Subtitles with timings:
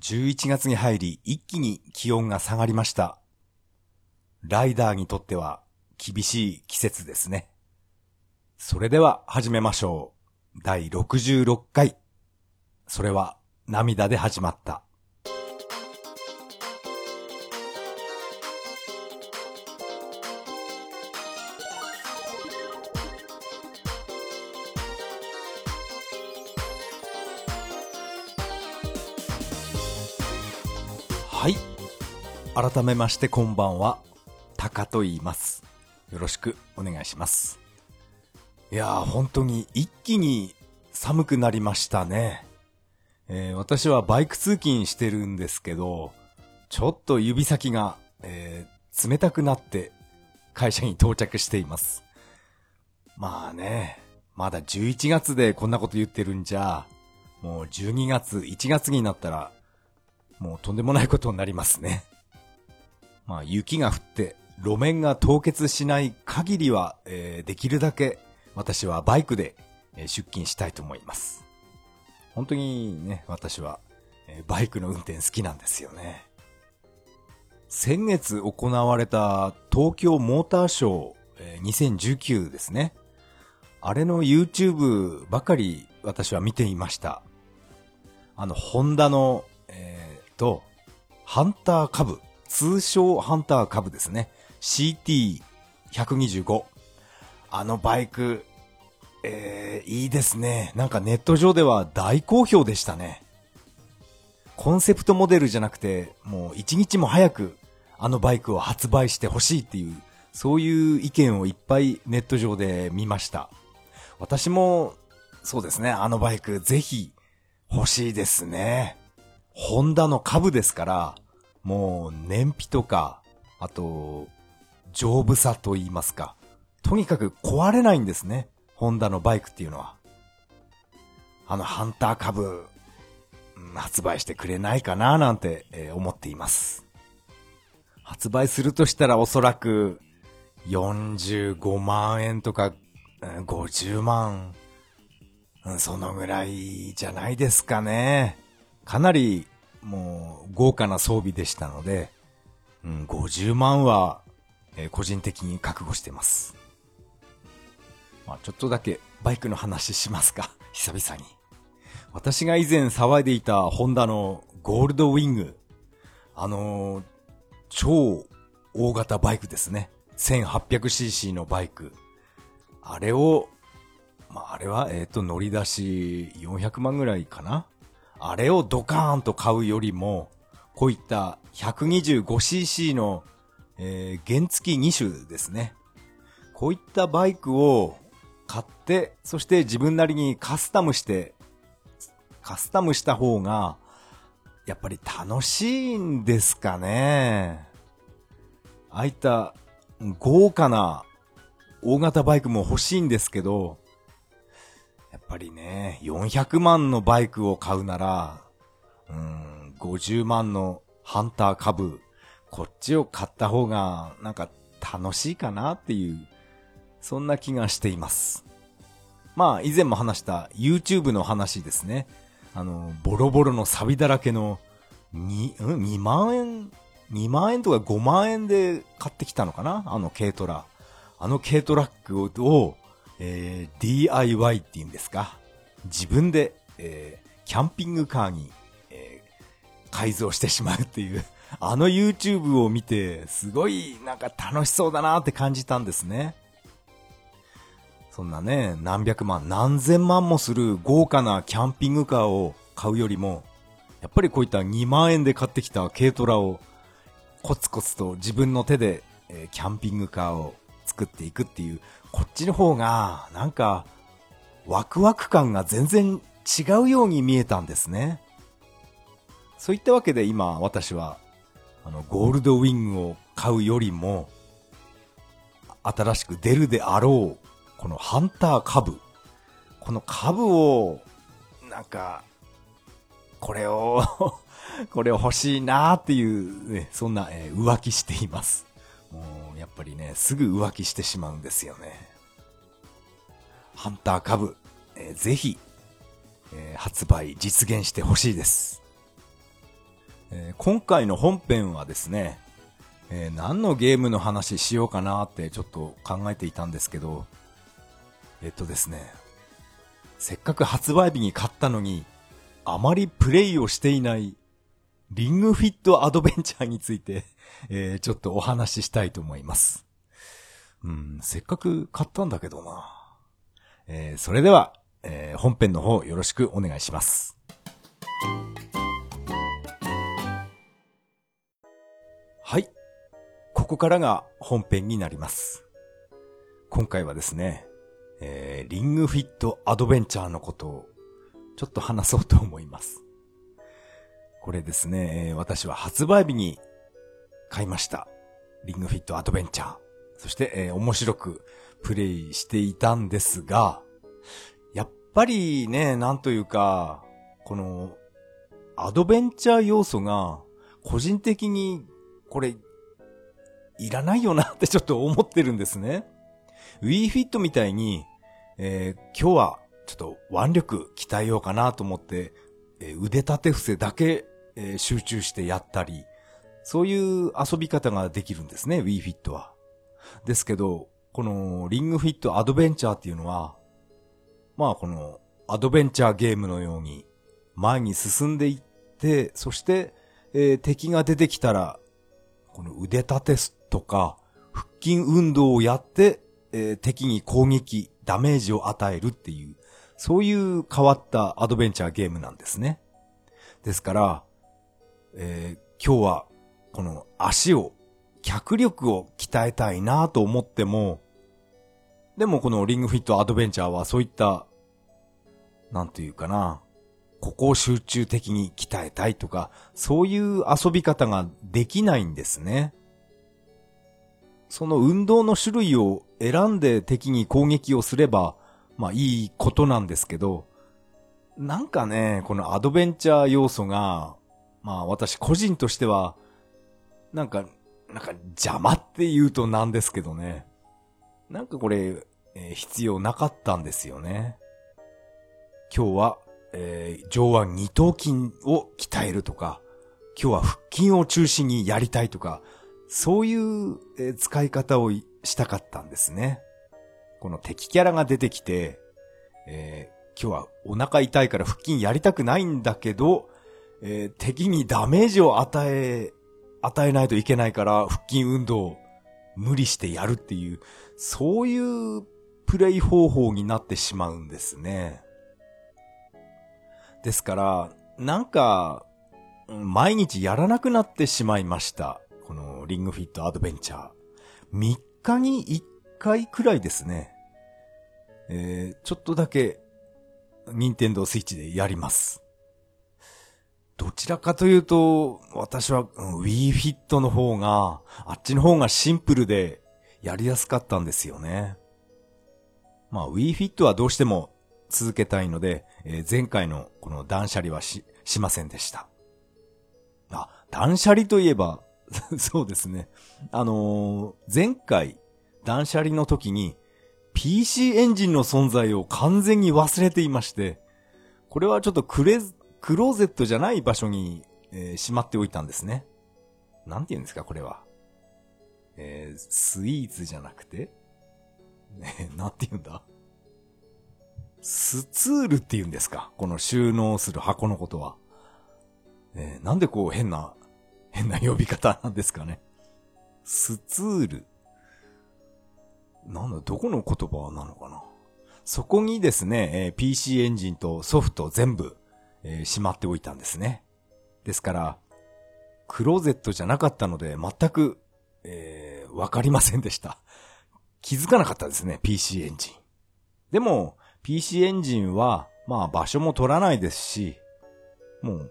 [0.00, 3.18] 11月に入り一気に気温が下がりました。
[4.42, 5.62] ライダーにとっては
[5.98, 7.48] 厳しい季節ですね。
[8.58, 10.12] それでは始めましょ
[10.56, 10.60] う。
[10.62, 11.96] 第66回。
[12.86, 13.36] それは
[13.66, 14.85] 涙で始まった。
[32.56, 33.98] 改めましてこんばんは。
[34.56, 35.62] タカと言います。
[36.10, 37.58] よろしくお願いします。
[38.72, 40.54] いやー、本当に一気に
[40.90, 42.46] 寒くなりましたね。
[43.28, 46.12] えー私はバイク通勤してるんですけど、
[46.70, 48.76] ちょっと指先が、えー
[49.10, 49.92] 冷たくなって
[50.54, 52.04] 会社に到着しています。
[53.18, 54.02] まあね、
[54.34, 56.86] まだ11月でこんなこと言ってるんじゃ、
[57.42, 59.50] もう12月、1月になったら、
[60.38, 62.02] もうとんでもないことになりますね。
[63.26, 68.18] まあ雪が降って路面が凍結しない限りは、えーできるだけ
[68.54, 69.54] 私はバイクで
[69.96, 71.44] 出勤したいと思います。
[72.34, 73.80] 本当にね、私は、
[74.46, 76.26] バイクの運転好きなんですよね。
[77.68, 82.94] 先月行われた東京モーターショー、えー2019ですね。
[83.80, 87.22] あれの YouTube ばかり私は見ていました。
[88.36, 90.62] あの、ホンダの、えーと、
[91.24, 92.20] ハンター株、
[92.56, 94.30] 通称ハンター株ですね。
[94.62, 96.64] CT125。
[97.50, 98.46] あのバイク、
[99.22, 100.72] えー、いいですね。
[100.74, 103.22] なんかネット上では大好評でしたね。
[104.56, 107.58] コンセプトモデルじゃなくて、もう一日も早く
[107.98, 109.94] あのバイクを発売してほしいっていう、
[110.32, 113.50] そういう意見をいっぱいネット上で見ました。
[114.18, 114.94] 私も、
[115.42, 117.12] そうですね、あのバイクぜひ
[117.70, 118.96] 欲しいですね。
[119.52, 121.14] ホンダの株ですから、
[121.66, 123.20] もう燃費とか、
[123.58, 124.28] あと、
[124.92, 126.36] 丈夫さと言いますか。
[126.84, 128.48] とにかく壊れないんですね。
[128.76, 129.96] ホンダのバイクっていうのは。
[131.48, 132.64] あのハンター株、
[133.74, 136.86] 発売してくれないかななんて、え思っています。
[138.04, 140.00] 発売するとしたらおそらく
[140.68, 142.74] 45万円とか
[143.20, 144.54] 50万、
[145.78, 148.38] そのぐらいじゃないですかね。
[148.84, 149.48] かなり
[149.86, 152.10] もう豪華な装備でしたので、
[152.84, 154.20] うん、50万は、
[154.76, 156.56] えー個人的に覚悟してます。
[158.26, 160.50] まあちょっとだけバイクの話しますか。
[160.74, 161.24] 久々に。
[162.12, 165.56] 私が以前騒いでいたホンダのゴールドウィング。
[166.34, 167.04] あのー
[167.68, 168.26] 超
[168.74, 169.90] 大型バイクですね。
[170.16, 171.92] 1800cc のバイク。
[172.82, 173.48] あれを、
[174.30, 177.66] まあ、あれは、えっ、と、乗り出し400万ぐらいかな
[178.18, 180.30] あれをドカーンと買うよりも、
[180.74, 183.24] こういった 125cc の、
[183.78, 185.74] えー原付2種ですね。
[186.54, 187.96] こういったバイクを
[188.46, 191.34] 買って、そして自分なりにカスタムして、
[192.42, 193.76] カスタムした方が、
[194.66, 197.68] やっぱり楽しいんですかね。
[198.90, 199.54] ああいった
[200.18, 201.04] 豪華な
[201.82, 203.78] 大型バイクも欲しいんですけど、
[205.28, 208.40] ぱりね、400万のバイクを買うなら、
[209.10, 212.00] うん、50万のハンター株、
[212.50, 214.48] こっちを買った方が、なんか
[214.80, 216.26] 楽しいかなっていう、
[217.00, 218.44] そんな気がしています。
[219.36, 222.06] まあ、以前も話した YouTube の話ですね。
[222.54, 224.58] あの、ボロボロの錆だらけの、
[225.12, 226.70] に、ん、2万円、
[227.12, 229.84] 2万円とか5万円で買ってきたのかな？
[229.86, 230.64] あの軽トラ。
[231.18, 232.76] あの軽トラックを、
[233.18, 235.36] えー DIY っていうんですか？
[235.86, 238.50] 自分で、えーキャンピングカーに、
[238.90, 241.24] えー改造してしまうっていう、
[241.60, 246.34] あの YouTube を見て、すごいなんか楽しそうだなって感じたんですね。
[248.10, 253.44] そんなね、何百万、何千万もする豪華なキャンピングカーを買うよりも、
[254.00, 256.60] やっぱりこういった2万円で買ってきた軽トラを
[257.42, 260.54] コツコツと自分の手で、えーキャンピングカーを
[260.84, 261.80] 作っていくっていう、
[262.16, 263.84] こっちの方が、なんか、
[264.66, 266.22] ワクワク感が全然
[266.58, 268.22] 違うように見えたんですね。
[269.58, 271.18] そういったわけで今私は、
[271.84, 274.30] あの、ゴールドウィングを買うよりも、
[275.82, 277.46] 新しく出るであろう、
[277.76, 278.98] このハンター株。
[279.78, 281.02] この株を、
[281.68, 282.24] なんか、
[283.40, 284.02] これを、
[284.90, 288.64] これを欲しいなっていう、ね、そんな、え浮気しています。
[289.12, 292.05] もう、やっぱりね、すぐ浮気してしまうんですよね。
[293.76, 294.56] ハンター株、
[294.96, 295.58] えーぜひ、
[296.52, 298.82] えー発売実現してほしいです。
[300.32, 302.38] えー、今回の本編はですね、
[303.10, 307.26] えー、何のゲームの話しようかなってちょっと考えていたんですけど、
[308.42, 309.00] えっとですね、
[310.18, 312.04] せっかく発売日に買ったのに、
[312.64, 314.36] あまりプレイをしていない
[315.12, 317.24] リングフィットアドベンチャーについて、
[317.70, 319.86] えー、ちょっとお話ししたいと思います。
[320.82, 322.95] うん、せっかく買ったんだけどな。
[323.88, 324.72] えー、それでは、
[325.04, 327.36] えー、本編の方よろしくお願いします。
[332.42, 332.68] はい。
[333.54, 335.64] ここからが本編になります。
[336.68, 337.64] 今回はですね、
[338.20, 340.86] えー、リングフィットアドベンチャーのことを
[341.56, 343.04] ちょっと話そうと思います。
[344.42, 346.58] これですね、私は発売日に
[347.50, 348.08] 買いました。
[348.64, 349.76] リングフィットアドベンチャー。
[350.18, 351.44] そして、えー、面白く
[351.86, 353.80] プレイしていたんですが、
[354.74, 357.04] やっぱりね、なんというか、
[357.44, 357.96] この、
[358.74, 360.40] アドベンチャー要素が、
[360.82, 361.86] 個人的に、
[362.28, 362.56] これ、
[363.78, 366.04] いらないよなって ちょっと思ってるんですね。
[366.82, 368.04] Wii Fit みたいに、
[368.58, 372.32] えー、今日はちょっと腕力鍛えようかなと思って、
[372.80, 374.24] えー、腕立て伏せだけ、
[374.56, 376.04] えー、集中してやったり、
[376.64, 379.52] そういう遊び方ができるんですね、Wii Fit は。
[380.24, 383.56] ですけど、このリングフィットアドベンチャーっていうのは、
[384.58, 385.18] まあこの
[385.48, 387.06] アドベンチャーゲームのように
[387.54, 388.62] 前に進んでいっ
[388.98, 389.94] て、そして、
[390.34, 391.80] えー、敵が出てきたら、
[392.52, 394.18] この腕立てとか
[394.52, 396.20] 腹筋運動をやって、
[396.52, 399.56] えー、敵に攻撃、ダメージを与えるっていう、
[399.96, 402.78] そういう変わったアドベンチャーゲームなんですね。
[403.64, 404.24] ですから、
[405.14, 406.26] えー、今日は
[406.74, 407.72] この足を
[408.20, 411.05] 脚力を鍛えたいなと思っても、
[412.16, 414.46] でもこのリングフィットアドベンチャーはそういった、
[415.70, 416.62] なんていうかな、
[417.20, 422.72] ここを集中的に鍛えたいとか、そういう遊び方ができないんですね。
[424.48, 428.36] その運動の種類を選んで敵に攻撃をすれば、
[428.76, 430.46] まあいいことなんですけど、
[431.36, 434.16] なんかね、このアドベンチャー要素が、
[434.62, 436.16] まあ私個人としては、
[437.12, 437.46] なんか
[437.88, 440.46] なんか邪魔って言うとなんですけどね。
[441.30, 444.36] なんかこれ、えー、必要なかったんですよね。
[445.74, 446.18] 今日は、
[446.52, 449.60] えー、上腕二頭筋を鍛えるとか、
[450.20, 452.40] 今日は腹筋を中心にやりたいとか、
[452.88, 456.40] そういう、えー、使い方をしたかったんですね。
[457.20, 458.78] この敵キャラが出てきて、
[459.48, 463.28] えー、今日はお腹痛いから腹筋やりたくないんだけど、
[463.82, 466.12] えー、敵にダメージを与え
[466.62, 468.76] 与えないといけないから腹筋運動を
[469.36, 470.60] 無理してやるっていう、
[470.96, 472.02] そういう
[472.46, 475.02] プレイ方法になってしまうんですね。
[477.02, 478.84] ですから、なんか、
[479.48, 482.00] 毎日やらなくなってしまいました。
[482.24, 483.90] このリングフィットアドベンチャー。
[484.52, 485.62] 3日に1
[485.98, 487.12] 回くらいですね。
[488.28, 489.60] えー、ちょっとだけ、
[490.52, 492.22] ニンテンドースイッチでやります。
[493.76, 499.60] どちらかというと、私は、うん、Wii Fit の方が、あっちの方がシンプルで、
[500.02, 501.56] やりやすかったんですよね。
[502.90, 504.30] まあ Wii Fit はどうしても
[504.68, 508.88] 続けたいので、えー、前回のこの断捨離はし、しませんでした。
[510.10, 511.60] あ、断捨離といえば、
[512.18, 512.88] そうですね。
[513.30, 514.98] あのー、前回、
[515.44, 516.56] 断捨離の時に、
[517.14, 520.60] PC エンジンの存在を完全に忘れていまして、
[521.28, 522.18] これはちょっとクレ
[522.60, 525.86] クローゼットじゃない場所に、えー、しまっておいたんですね。
[526.66, 527.62] なんて言うんですか、これは。
[528.76, 530.70] えー、スイーツじゃなくて？
[531.78, 532.82] ね、 なんて言うんだ？
[534.40, 536.12] スツールって言うんですか？
[536.16, 537.96] この収納する箱のことは。
[539.14, 540.34] えー、なんでこう変な、
[540.90, 542.40] 変な呼び方なんですかね？
[543.24, 544.26] スツール。
[546.06, 547.82] なんだ、どこの言葉なのかな？
[548.44, 551.76] そこにですね、えー、PC エンジンとソフト全部、
[552.22, 553.64] えー、しまっておいたんですね。
[554.22, 554.78] ですから、
[555.66, 557.80] クローゼットじゃなかったので全く、
[558.28, 559.98] えー、わかりませんでした。
[560.82, 562.54] 気づかなかったですね、PC エンジン。
[563.30, 567.16] でも、PC エンジンは、まあ場所も取らないですし、
[568.02, 568.30] もう、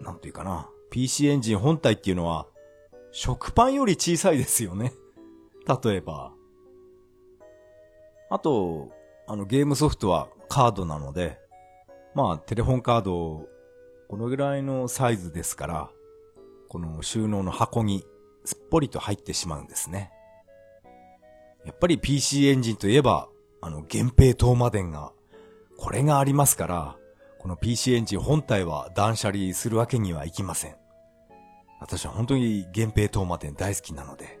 [0.00, 2.46] なんていうかな、PC エンジン本体っていうのは、
[3.12, 4.92] 食パンより小さいですよね。
[5.82, 6.32] 例えば。
[8.30, 8.90] あと、
[9.26, 11.38] あのゲームソフトはカードなので、
[12.14, 13.46] まあ、テレホンカード、
[14.08, 15.90] このぐらいのサイズですから、
[16.68, 18.04] この収納の箱に
[18.48, 20.10] すっぽりと入ってしまうんですね。
[21.66, 23.28] やっぱり PC エンジンといえば、
[23.60, 25.12] あの、源平東馬伝が、
[25.76, 26.96] これがありますから、
[27.38, 30.76] この PC エンジン本体は断捨離するわけにはいきません。
[31.78, 34.40] 私は本当に源平東馬店大好きなので。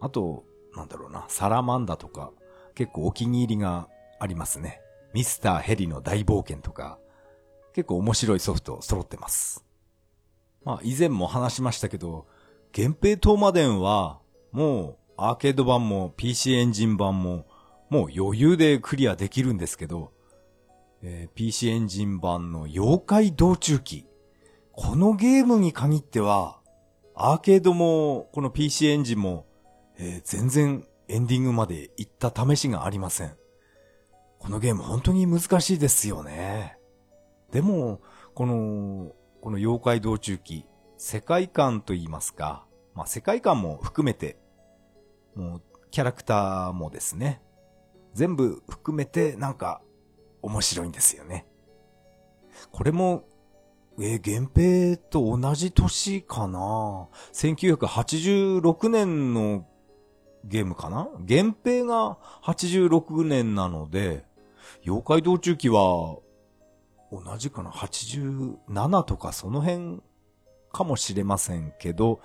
[0.00, 0.44] あと、
[0.76, 2.30] なんだろうな、サラマンダとか、
[2.76, 3.88] 結構お気に入りが
[4.20, 4.80] ありますね。
[5.12, 7.00] ミスターヘリの大冒険とか、
[7.74, 9.64] 結構面白いソフト揃ってます。
[10.62, 12.28] まあ以前も話しましたけど、
[12.76, 14.20] 源平東馬伝は、
[14.52, 17.46] もうアーケード版も PC エンジン版も、
[17.88, 20.12] もう余裕でクリアできるんですけど、
[21.00, 24.06] えー、PC エンジン版の妖怪道中記。
[24.72, 26.60] このゲームに限っては、
[27.14, 29.46] アーケードも、この PC エンジンも、
[29.96, 33.34] えー、全然エンディングまで行った試しがありません。
[34.38, 36.76] このゲーム本当に難しいですよね。
[37.52, 38.02] でも、
[38.34, 40.66] この、この妖怪道中記、
[40.98, 42.65] 世界観と言いますか、
[42.96, 44.38] まあ、世界観も含めて、
[45.34, 47.42] もう、キャラクターもですね、
[48.14, 49.82] 全部含めてなんか
[50.40, 51.46] 面白いんですよね。
[52.72, 53.24] これも、
[53.98, 59.66] えー、源平と同じ年かな ?1986 年の
[60.44, 61.08] ゲームかな？
[61.20, 64.24] 源平が86年なので、
[64.84, 66.18] 妖怪道中記は、
[67.12, 70.00] 同じかな ?87 とかその辺
[70.72, 72.20] かもしれませんけど、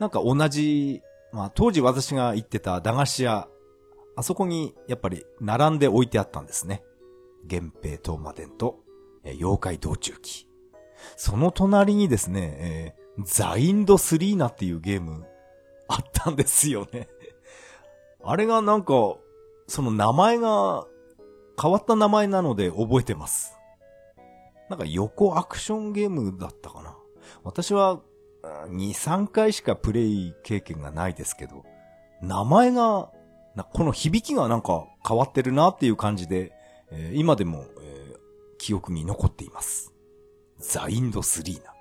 [0.00, 3.48] なんか同じ、まあ当時私が行ってた駄菓子屋、
[4.16, 6.82] あそこにやっぱり並んで置いてあったんですね。
[7.48, 8.80] 源平東馬伝と、
[9.24, 10.46] え妖怪道中記。
[11.16, 15.24] その隣にですね、えー、ザインドスリーナっていうゲーム
[15.88, 17.08] あったんですよね。
[18.24, 19.16] あれがなんか、
[19.68, 20.86] その名前が
[21.60, 23.56] 変わった名前なので覚えてます。
[24.68, 26.96] なんか横アクションゲームだったかな。
[27.44, 28.00] 私は
[28.68, 31.64] 2、3回しかプレイ経験がないですけど、
[32.20, 33.10] 名前が、
[33.72, 36.52] この響きがなんか変わってるなっていう感じで、
[36.90, 38.18] えー、今でも、えー、
[38.58, 39.92] 記憶に残っています。
[40.58, 41.72] ザインドスリーナ。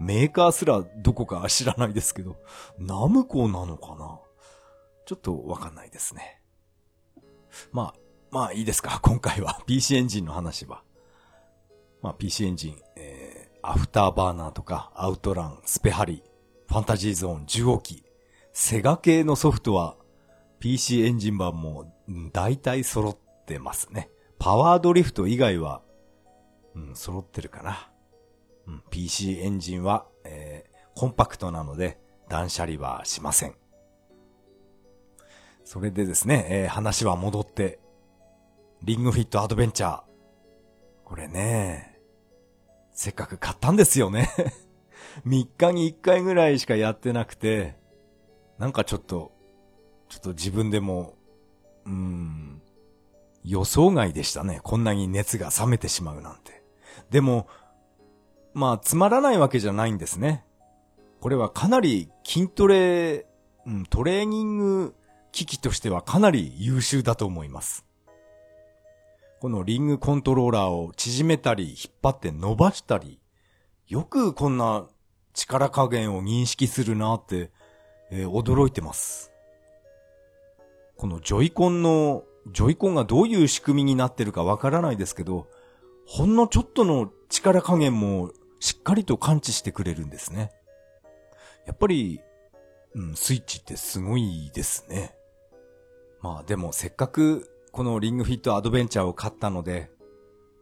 [0.00, 2.36] メーカーすらどこか知らないですけど、
[2.78, 4.20] ナムコなのかな？
[5.06, 6.40] ちょっとわかんないですね。
[7.72, 7.94] まあ、
[8.30, 9.00] まあいいですか？
[9.02, 10.82] 今回は PC エンジンの話は。
[12.00, 13.21] まあ PC エンジン、えー、
[13.62, 16.22] アフターバーナーとか、アウトラン、スペハリ、
[16.68, 18.04] ファンタジーゾーン、獣王記、
[18.52, 19.96] セガ系のソフトは
[20.58, 21.92] PC エンジン版も
[22.32, 23.16] 大体揃っ
[23.46, 24.10] てますね。
[24.38, 25.80] パワードリフト以外は、
[26.74, 27.88] うん、揃ってるかな。
[28.66, 33.54] うん、PC エンジンは、えー、コンパクトなので断捨離はしません。
[35.64, 37.78] それでですね、えー、話は戻って、
[38.82, 40.02] リングフィットアドベンチャー。
[41.04, 41.91] これね、
[42.92, 44.30] せっかく買ったんですよね
[45.26, 47.76] 3日に1回ぐらいしかやってなくて、
[48.58, 49.32] なんかちょっと、
[50.08, 51.14] ちょっと自分でも、
[51.84, 52.62] うーん、
[53.44, 54.60] 予想外でしたね。
[54.62, 56.62] こんなに熱が冷めてしまうなんて。
[57.10, 57.46] でも、
[58.54, 60.44] まあ、つまらないわけじゃないんですね。
[61.20, 63.26] これはかなり筋トレ、
[63.66, 64.94] うん、トレーニング
[65.30, 67.84] 機器としてはかなり優秀だと思います。
[69.42, 73.18] このリングコントローラーを縮めたり、引っ張って伸ばしたり、
[73.88, 74.86] よくこんな
[75.34, 77.50] 力加減を認識するなって、
[78.12, 79.32] えー、驚いてます。
[80.96, 82.22] このジョイコンの
[82.52, 85.48] ジョイコンがどういう仕組みになってるかわからないですけど、
[86.06, 88.30] ほんのちょっとの力加減も
[88.60, 90.52] しっかりと感知してくれるんですね。
[91.66, 92.20] やっぱり、
[92.94, 95.16] うん、スイッチってすごいですね。
[96.20, 99.90] まあでもせっかくこのリングフィットアドベンチャーを買ったので、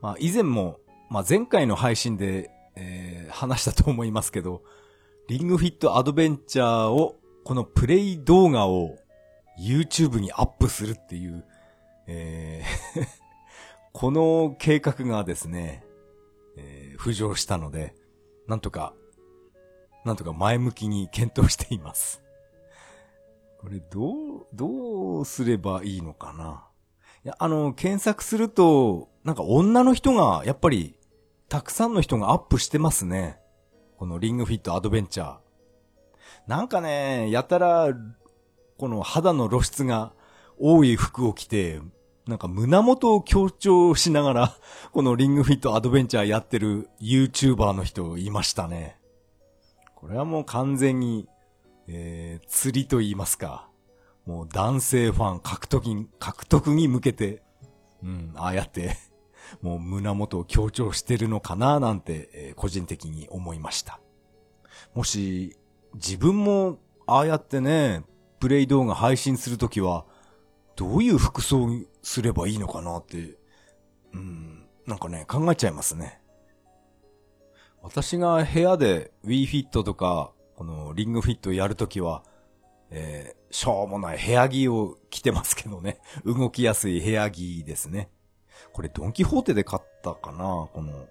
[0.00, 0.78] まあ以前も、
[1.10, 4.62] まあ前回の配信で、えー、話したと思いますけど、
[5.28, 8.96] リングフィットアドベンチャーを、このプレイ動画を
[9.60, 11.44] YouTube にアップするっていう、
[12.06, 13.06] えー
[13.92, 15.84] この計画がですね、
[16.56, 17.94] えー、浮上したので、
[18.46, 18.94] なんとか、
[20.04, 22.22] なんとか前向きに検討しています。
[23.58, 26.69] これどう、どうすればいいのかな、
[27.38, 30.94] あの、検索すると、なんか女の人が、やっぱり、
[31.48, 33.38] たくさんの人がアップしてますね。
[33.98, 35.36] このリングフィットアドベンチャー。
[36.46, 37.88] なんかね、やたら、
[38.78, 40.12] この肌の露出が
[40.58, 41.80] 多い服を着て、
[42.26, 44.56] なんか胸元を強調しながら、
[44.92, 48.98] このリングフィットアドベンチャーやってる YouTuber の人いましたね。
[49.94, 51.28] これはもう完全に、
[51.86, 53.69] えー、釣りと言いますか。
[54.26, 57.42] もう男性ファン獲得に、獲得に向けて、
[58.02, 58.96] うん、ああやって、
[59.62, 64.00] もう胸元を強調してるのかななんて、えー、個人的に思いました。
[64.94, 65.56] もし、
[65.94, 68.04] 自分も、ああやってね、
[68.38, 70.06] プレイ動画配信するときは、
[70.76, 71.68] どういう服装
[72.02, 73.36] すればいいのかなって、
[74.12, 76.20] うん、なんかね、考えちゃいますね。
[77.82, 82.22] 私が部屋で WeFit とか、このリングフィットやるときは、
[82.90, 86.00] えー、しょうもない部屋着を着てますけどね。
[86.25, 88.11] 動きやすい部屋着ですね。
[88.73, 90.68] これドンキホーテで買ったかな？
[90.73, 91.09] この、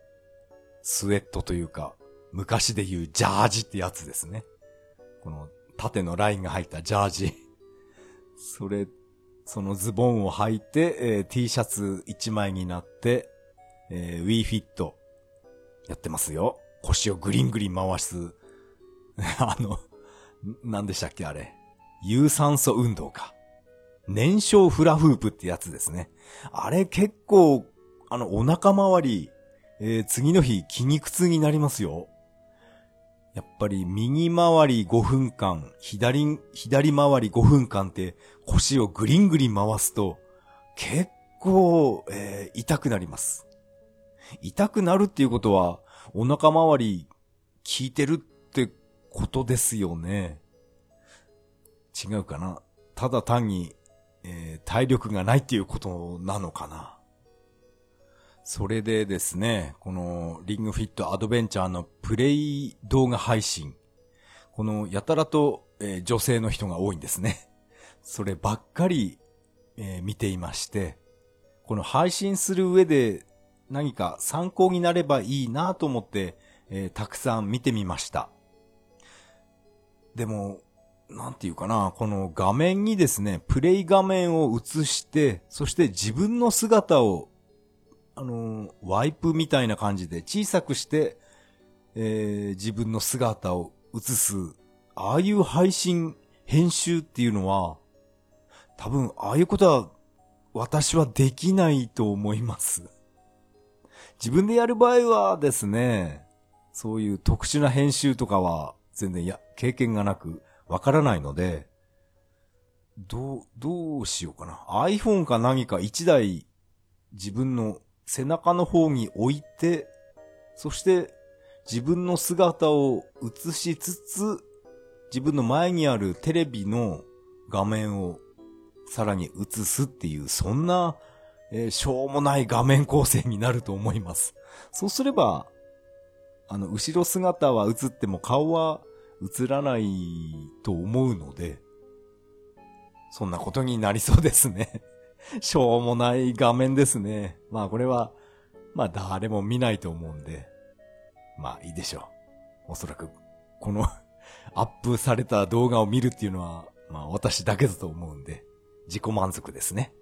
[0.82, 1.96] スウェットというか、
[2.32, 4.44] 昔で言うジャージってやつですね。
[5.22, 7.34] この縦のラインが入ったジャージ。
[8.38, 8.88] それ、
[9.46, 13.30] そのズボンを履いて、えー、T シャツ1枚になって、
[13.90, 14.96] えー、Wii フィット
[15.88, 16.60] やってますよ。
[16.84, 18.36] 腰をグリングリン回す。
[19.40, 19.80] あの、
[20.64, 21.54] 何でしたっけあれ。
[22.04, 23.34] 有酸素運動か。
[24.08, 26.10] 燃焼フラフープってやつですね。
[26.52, 27.66] あれ結構、
[28.10, 29.30] あの、お腹周り、
[29.80, 32.08] えー、次の日筋肉痛になりますよ。
[33.36, 40.18] やっぱり右回り5分間、左、左回り5分間って腰をグリングリン回すと
[40.76, 43.46] 結構、えー、痛くなります。
[44.42, 45.80] 痛くなるっていうことは
[46.14, 47.16] お腹周り効
[47.82, 48.70] いてるって
[49.12, 50.40] ことですよね。
[52.08, 52.62] 違うかな
[52.96, 53.76] ただ単に、
[54.24, 57.00] えー、体力がないっていうことなのかな
[58.52, 63.76] それでですね、このリングフィットアドベンチャーのプレイ動画配信。
[64.54, 67.48] このやたらと、えー、女性の人が多いんですね。
[68.02, 69.20] そればっかり、
[69.78, 70.98] えー、見ていまして、
[71.64, 73.24] この配信する上で
[73.70, 76.36] 何か参考になればいいなと思って、
[76.72, 78.32] えー、たくさん見てみました。
[80.16, 80.60] でも、
[81.10, 87.30] なんていうかな、この画面にですね、プレイ画面を映して、そして自分の姿を、
[88.16, 91.18] あのワイプみたいな感じで小さくして、
[91.96, 94.36] えー、自分の姿を映す、
[94.96, 97.78] ああいう配信、編集っていうのは、
[98.78, 99.90] 多分、ああいうことは、
[100.54, 102.90] 私はできないと思います。
[104.20, 106.24] 自分でやる場合はですね、
[106.72, 111.68] そういう特殊な編集とかは全然や、経験がなく、わからないので、
[112.98, 114.54] どう、どうしようかな。
[114.88, 116.46] iPhone か何か一台
[117.12, 119.88] 自分の背中の方に置いて、
[120.56, 121.12] そして
[121.66, 124.38] 自分の姿を映しつつ、
[125.12, 127.02] 自分の前にあるテレビの
[127.50, 128.20] 画面を
[128.88, 130.96] さらに映すっていう、そんな、
[131.52, 134.36] えー、しょうもない画面構成になると思います。
[134.72, 135.48] そうすれば、
[136.48, 138.82] あの、後ろ姿は映っても顔は
[139.22, 139.84] 映らない
[140.64, 141.60] と思うので、
[143.12, 144.82] そんなことになりそうですね。
[145.42, 147.38] しょうもない画面ですね。
[147.52, 148.12] まあこれは、
[148.74, 150.48] まあ誰も見ないと思うんで、
[151.38, 152.00] まあいいでしょ
[152.68, 152.72] う。
[152.72, 153.10] おそらく、
[153.60, 153.84] この
[154.54, 158.44] アップされた動画を見るっていうのは、まあ私だけだと思うんで、
[158.88, 159.94] 自己満足ですね。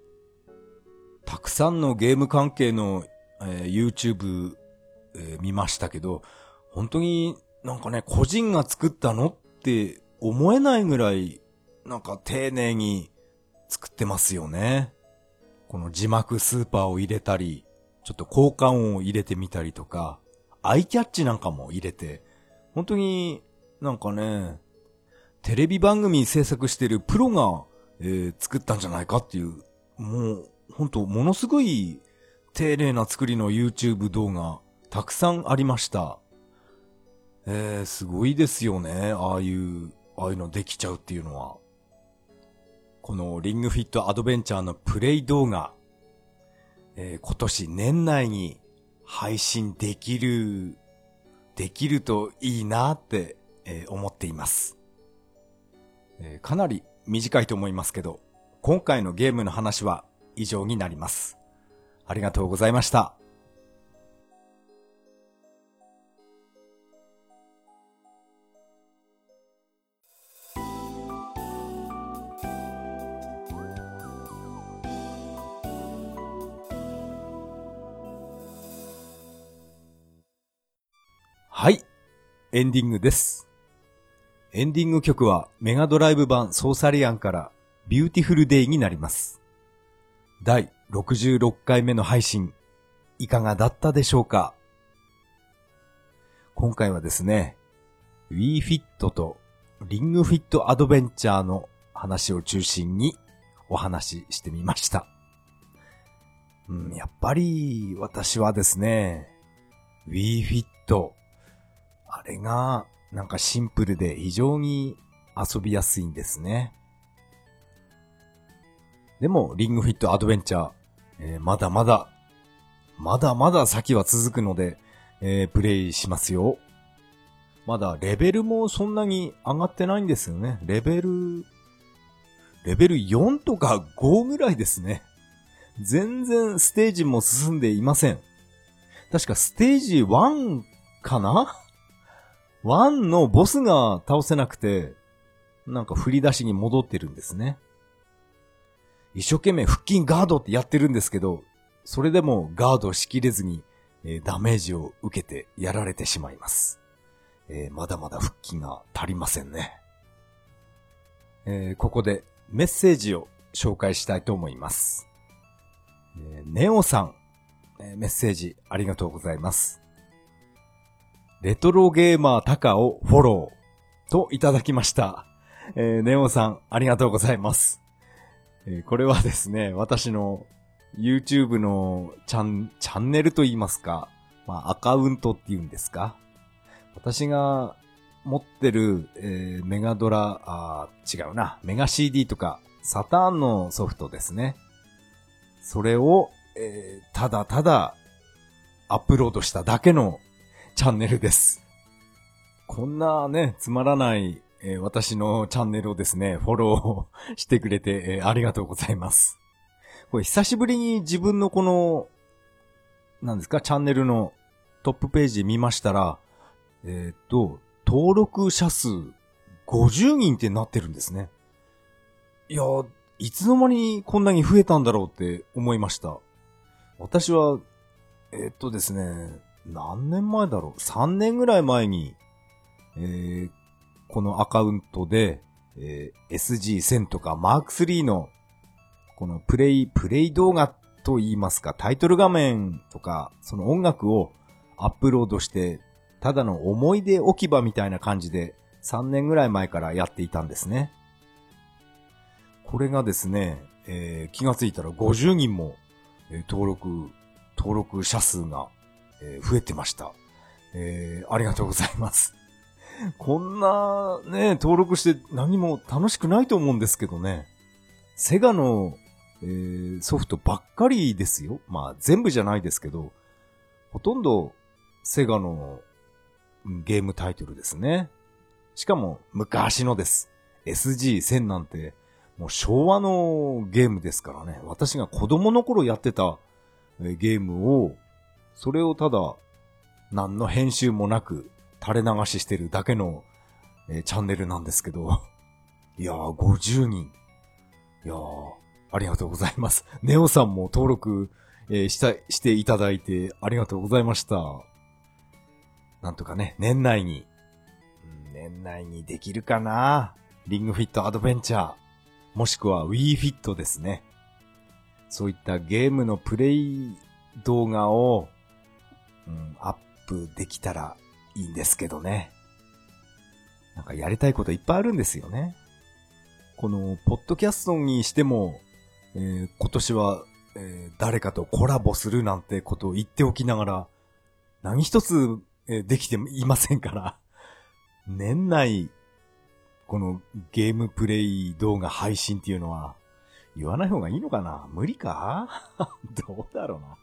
[1.24, 3.04] たくさんのゲーム関係の、
[3.42, 4.56] えー、YouTube、
[5.14, 6.22] えー、見ましたけど、
[6.70, 7.36] 本当に
[7.68, 11.42] なんかね、個人が作ったのって思えないぐらい、
[11.84, 13.10] なんか丁寧に
[13.68, 14.94] 作ってますよね。
[15.68, 17.66] この字幕スーパーを入れたり、
[18.04, 20.18] ちょっと交換音を入れてみたりとか、
[20.62, 22.22] アイキャッチなんかも入れて、
[22.72, 23.42] 本当に
[23.82, 24.58] なんかね、
[25.42, 27.66] テレビ番組制作してるプロが、
[28.00, 29.62] えー、作ったんじゃないかっていう、
[29.98, 32.00] もう、本当ものすごい
[32.54, 36.18] 丁寧な作りの YouTube 動画、たくさんありました。
[37.46, 39.12] えー、すごいですよね。
[39.12, 41.56] ああいう、ああいうのできちゃうっていうのは。
[43.08, 45.72] このリングフィットアドベンチャーのプレイ動画、
[46.94, 48.60] えー、今年年内に
[49.06, 50.76] 配信できる、
[51.56, 54.76] できるといいなって、えー、思っています、
[56.20, 58.20] えー、かなり短いと思いますけど、
[58.60, 60.04] 今回のゲームの話は
[60.36, 61.38] 以上になります。
[62.06, 63.17] ありがとうございました。
[81.60, 81.82] はい。
[82.52, 83.48] エンディングです。
[84.52, 87.50] エンディング曲はメガドライブ版ソーサリアンから
[87.88, 89.40] Beautiful Day になります。
[90.44, 92.54] 第66回目の配信、
[93.18, 94.54] いかがだったでしょうか？
[96.54, 97.56] 今回はですね、
[98.30, 99.40] Wii Fit と
[99.88, 103.18] リングフィットアドベンチャーの話を中心に
[103.68, 105.08] お話ししてみました。
[106.68, 109.26] うん、やっぱり私はですね、
[110.08, 110.64] Wii Fit
[112.08, 114.96] あれが、なんかシンプルで非常に
[115.36, 116.72] 遊びやすいんですね。
[119.20, 120.70] でも、リングフィットアドベンチャー、
[121.20, 122.08] えー、まだまだ、
[122.98, 124.78] まだまだ先は続くので、
[125.20, 126.58] えー、プレイしますよ。
[127.66, 130.58] まだレベルもそんなに上がってないんですよね。
[130.64, 131.44] レベル、
[132.64, 135.02] レベル4とか5ぐらいですね。
[135.80, 138.18] 全然ステージも進んでいません。
[139.12, 140.62] 確かステージ1
[141.02, 141.54] かな？
[142.64, 144.94] ?1 のボスが倒せなくて、
[145.66, 147.58] なんか振り出しに戻ってるんですね。
[149.14, 151.42] 一生懸命腹筋ガードってやってるんですけど、
[151.84, 153.62] それでもガードしきれずに、
[154.04, 156.80] えー、ダメージを受けてやられてしまいます。
[157.48, 159.78] えー、まだまだ腹筋が足りませんね。
[161.46, 165.08] えー、ここでメッセージを紹介したいと思います。
[166.18, 167.14] えネオさん、
[167.80, 169.80] えメッセージありがとうございます。
[171.40, 175.24] レトロゲーマータカをフォローといただきました。
[175.76, 177.80] えー、ネオさん、ありがとうございます。
[178.66, 180.46] えー、これはですね、私の
[180.98, 184.08] YouTube のチャン、チャンネルと言いますか、
[184.48, 186.16] まあ、アカウントって言うんですか。
[186.96, 187.76] 私が
[188.24, 194.56] 持ってる、えー、メガドラ、あ違うな、メガ CD とか、サターンのソフトですね。
[195.62, 197.94] それを、えー、ただただ
[198.88, 200.18] アップロードしただけの
[200.78, 201.60] チャンネルです。
[202.68, 209.40] こんなね、つまらない、えー、私のチャンネルをですね、フォローしてくれて、えー、ありがとうございます。
[210.12, 212.06] これ久しぶりに自分のこの、
[213.22, 214.32] なんですか、チャンネルの
[214.84, 216.16] トップページ見ましたら、
[216.84, 218.88] えっ、と、登録者数
[219.66, 221.28] 50人ってなってるんですね。
[222.48, 222.62] いや、
[223.18, 226.18] いつの間にこんなに増えたんだろうって思いました。
[227.00, 227.58] 私は、
[228.30, 232.14] えっとですね、何年前だろう ?3 年ぐらい前に、
[232.96, 233.50] えー、
[234.08, 235.42] このアカウントで、
[235.76, 238.28] えー、SG1000 とか Mark3 の
[239.16, 244.32] このプレイ、プレイ動画と言いますか、タイトル画面とか、その音楽を
[244.76, 245.80] アップロードして、
[246.20, 250.92] ただの思い出置き場みたいな感じで3年ぐらい前からやっていたんですね。
[252.64, 255.76] これがですね、えー、気がついたら50人も
[256.30, 257.10] え登録、
[257.56, 258.68] 登録者数が、
[259.22, 260.12] え増えてました。
[260.74, 262.34] えー、ありがとうございます。
[263.18, 267.46] こんなね、登録して何も楽しくないと思うんですけどね。
[268.16, 268.96] セガの、
[269.42, 271.60] えー、ソフトばっかりですよ。
[271.68, 273.12] まあ全部じゃないですけど、
[273.92, 274.52] ほとんど
[275.04, 275.80] セガの
[276.84, 278.10] ゲームタイトルですね。
[278.74, 280.30] しかも昔のです。
[280.66, 281.94] SG1000 なんて
[282.38, 284.60] もう昭和のゲームですからね。
[284.64, 286.38] 私が子供の頃やってた
[287.00, 287.96] ゲームを、
[288.58, 289.36] それをただ、
[290.10, 291.48] 何の編集もなく
[291.80, 293.22] 垂れ流ししてるだけの、
[293.88, 295.22] えー、チャンネルなんですけど。
[295.96, 297.04] いやー、50人。
[298.04, 298.52] いやー、
[298.90, 299.86] ありがとうございます。
[300.02, 301.30] ネオさんも登録、
[301.70, 304.42] えー、した、していただいてありがとうございました。
[306.02, 307.28] なんとかね、年内に、
[308.32, 310.16] 年内にできるかな
[310.48, 311.74] リングフィットアドベンチャー。
[312.34, 314.02] もしくは Wii Fit ですね。
[315.10, 316.96] そういったゲームのプレイ
[317.44, 318.28] 動画を、
[319.28, 319.76] うん、アッ
[320.08, 320.96] プできたら
[321.36, 322.32] いいんですけどね。
[323.76, 325.54] なんかやりたいこといっぱいあるんですよね。
[326.56, 328.60] この、ポッドキャストにしても、
[329.14, 330.24] えー、今年は、
[330.56, 333.86] えー、誰かとコラボするなんてことを言っておきながら、
[334.62, 335.38] 何一つ、
[335.68, 337.16] えー、できていませんから、
[338.08, 338.90] 年内
[339.86, 340.20] この
[340.52, 342.94] ゲームプレイ動画配信っていうのは、
[343.56, 344.68] 言わない方がいいのかな？
[344.70, 345.48] 無理か？
[346.26, 346.96] どうだろうな？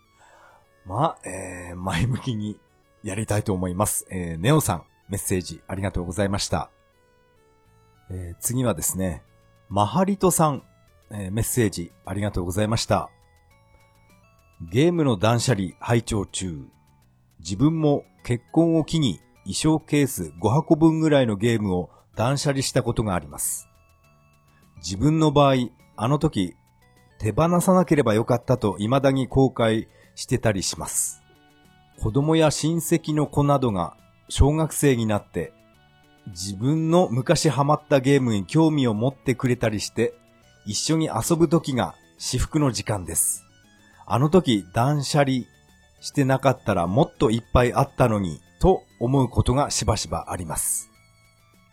[0.86, 2.60] まあ、えー、前向きに
[3.04, 4.06] やりたいと思います。
[4.12, 6.70] えー、ネオさん、メッセージありがとうございました。
[8.12, 9.24] えー、次はですね、
[9.68, 10.64] マハリトさん、
[11.10, 13.10] えー、メッセージありがとうございました。
[14.62, 16.68] ゲームの断捨離拝聴中。
[17.40, 23.68] 自分も結婚を機に衣装ケース5箱分ぐらいのゲームを断捨離したことがあります。
[24.78, 25.56] 自分の場合、
[25.96, 26.56] あの時、
[27.18, 31.22] 手放さなければよかったと未だに後悔してたりします。
[32.02, 33.96] 子供や親戚の子などが
[34.30, 35.54] 小学生になって
[36.28, 40.14] 自分の昔ハマったゲームに興味を持ってくれたりして
[40.66, 43.44] 一緒に遊ぶ時が至福の時間です。
[44.08, 45.44] あの時断捨離
[46.02, 50.90] してなかったらもっといっぱいあったのにと思うことがしばしばあります。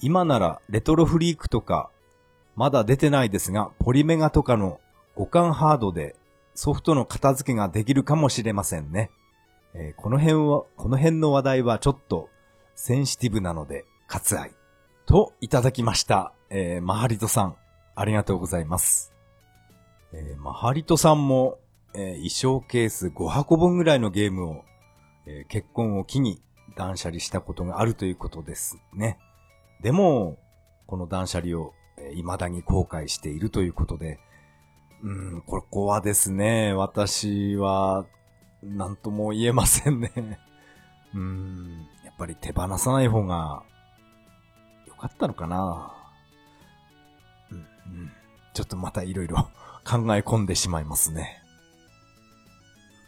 [0.00, 1.90] 今ならレトロフリークとか、
[2.56, 4.80] まだ出てないですが、ポリメガとかの
[5.14, 6.16] 互換ハードで
[6.54, 9.10] ソフトの片付けができるかもしれませんね。
[9.74, 12.28] えー、この辺は、この辺の話題はちょっと
[12.74, 14.52] センシティブなので割愛。
[15.06, 16.32] といただきました。
[16.50, 17.56] えー、マハリトさん、
[17.94, 19.12] ありがとうございます。
[20.12, 21.58] えー、マハリトさんも、
[21.94, 24.64] えー、衣装ケース5箱分ぐらいのゲームを、
[25.26, 26.42] えー、結婚を機に
[26.76, 29.18] 断捨離したことがあるということですね。
[29.82, 30.38] でも、
[30.86, 31.72] この断捨離を
[32.14, 34.18] 未だに後悔しているということで、
[35.02, 38.06] うん、ここはですね、私は、
[38.62, 40.12] なんとも言えませんね。
[41.12, 43.64] うん、やっぱり手放さない方が、
[44.86, 45.92] 良かったのかな、
[47.50, 48.12] うん、うん、
[48.54, 49.42] ちょっとまた色々
[49.84, 51.42] 考え込んでしまいますね。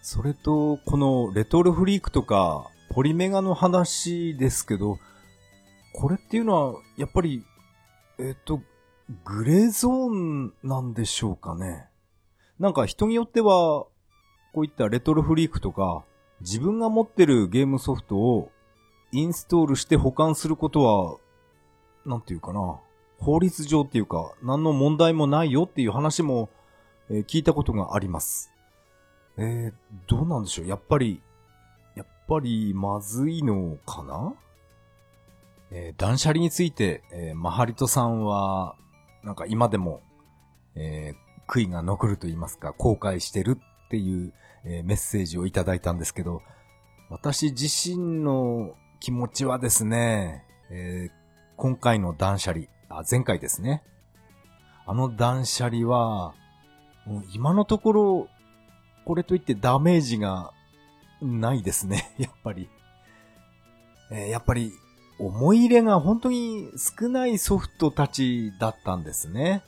[0.02, 4.98] それと、このレトロフリークとか、ポリメガの話ですけど、
[5.94, 7.44] これっていうのは、やっぱり、
[8.18, 8.60] えっと、
[9.24, 11.88] グレーゾーンなんでしょうかね。
[12.58, 13.86] なんか人によっては、
[14.52, 16.04] こういったレトロフリークとか、
[16.40, 18.50] 自分が持ってるゲームソフトを
[19.12, 21.18] インストールして保管することは、
[22.06, 22.80] なんていうかな、
[23.18, 26.48] 法律上っていうか、何の問題もないよっていう話も、
[27.10, 28.52] えー、聞いたことがあります。
[29.36, 29.74] えー、
[30.06, 31.20] どうなんでしょうやっぱり、
[31.94, 34.34] やっぱりまずいのかな？
[35.70, 38.76] えー、断捨離について、えー、マハリトさんは、
[39.24, 40.02] なんか今でも、
[40.74, 44.32] えー、悔いが残ると言いますか、後悔してるっていう、
[44.64, 46.42] えー、メッセージをいただいたんですけど、
[47.10, 51.12] 私自身の気持ちはですね、えー、
[51.56, 53.82] 今回の断捨離、あ、前回ですね。
[54.86, 56.34] あの断捨離は、
[57.06, 58.28] もう今のところ、
[59.06, 60.52] これといってダメージが
[61.22, 62.68] ないですね、やっぱり。
[64.10, 64.72] えー、やっぱり
[65.18, 69.62] 思い入れが本当に少ないソフトたちだったんですね。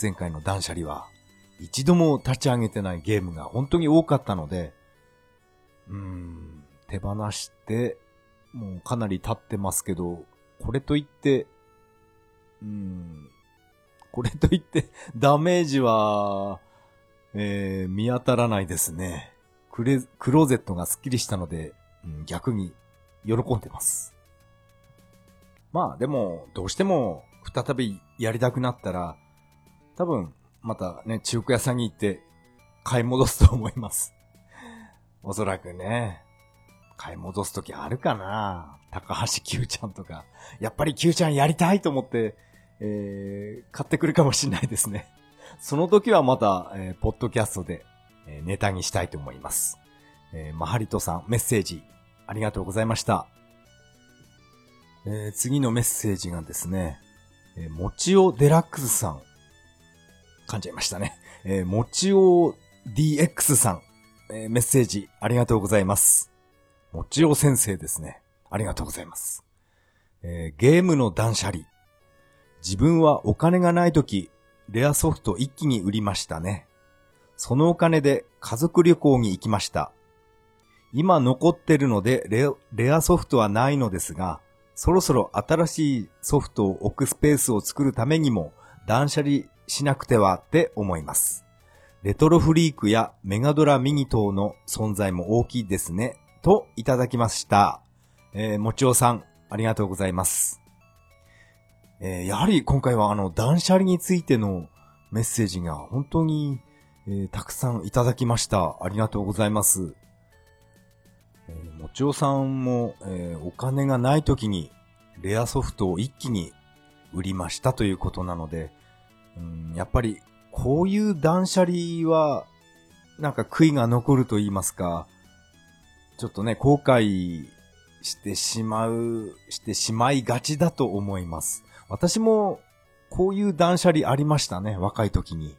[0.00, 1.06] 前回の断捨離は。
[1.60, 4.72] 一度も立ち上げてないゲームが本当に多かったので、
[5.88, 7.98] うーん、手放して、
[8.52, 10.24] もうかなり経ってますけど、
[10.62, 11.46] これといって、
[12.62, 13.28] うーん、
[14.10, 16.60] これといってダメージは、
[17.34, 19.32] えー、見当たらないですね。
[19.70, 22.72] クレ、クローゼットがスッキリしたので、うん、逆に
[23.26, 24.14] 喜んでます。
[25.72, 29.16] まあでも、どうしても再びやりたくなったら、
[29.96, 32.20] 多分またね、中古屋さんに行って
[32.84, 34.14] 買い戻すと思います。
[35.22, 36.22] おそらくね、
[36.96, 40.24] 買い戻すときあるかな高橋 Q ちゃんとか。
[40.58, 42.36] やっぱり Q ちゃんやりたいと思って、
[42.80, 45.06] えー、買ってくるかもしれないですね。
[45.60, 47.84] その時はまた、えー、ポッドキャストで、
[48.26, 49.78] えー、ネタにしたいと思います。
[50.32, 51.82] えー、マハリトさん、メッセージ
[52.30, 53.26] ありがとうございました。
[55.04, 57.00] えー、次のメッセージがですね、
[57.56, 59.20] えー、もちおデラックスさん。
[60.46, 61.18] 噛んじゃいましたね。
[61.44, 62.54] えー、もちお
[62.96, 63.82] DX さん。
[64.30, 66.30] えー、メッセージありがとうございます。
[66.92, 68.22] もちお先生ですね。
[68.48, 69.44] ありがとうございます。
[70.22, 71.64] えー、ゲームの断捨離。
[72.62, 74.30] 自分はお金がないとき、
[74.68, 76.68] レアソフト一気に売りましたね。
[77.36, 79.90] そのお金で家族旅行に行きました。
[80.92, 84.40] 今残ってるのでレレアソフトはないのですが、
[84.74, 88.52] そろそろ新しいソフトを置くスペースを作るためにも
[88.86, 91.44] 断捨離しなくてはって思います。
[92.02, 96.16] レトロフリークやメガドラミニ等の存在も大きいですね。
[96.42, 97.82] といただきました。
[98.32, 100.62] えー、もちおさん、ありがとうございます。
[102.00, 104.68] えー、やはり今回はあの断捨離についての
[105.10, 106.60] メッセージが本当に、
[107.06, 108.78] えー、たくさんいただきました。
[108.80, 109.94] ありがとうございます。
[111.90, 114.70] えー、もちおさんも、えー、お金がない時に
[115.20, 116.52] レアソフトを一気に
[117.12, 118.70] 売りましたということなので、
[119.36, 120.20] うん、やっぱり
[120.52, 122.44] こういう断捨離は
[123.18, 125.06] なんか悔いが残ると言いますか、
[126.18, 127.44] ちょっとね、後悔
[128.02, 131.62] してしまう、してしまいがちだと思います。
[131.88, 132.60] 私も
[133.10, 135.56] こういう断捨離ありましたね、若い時に。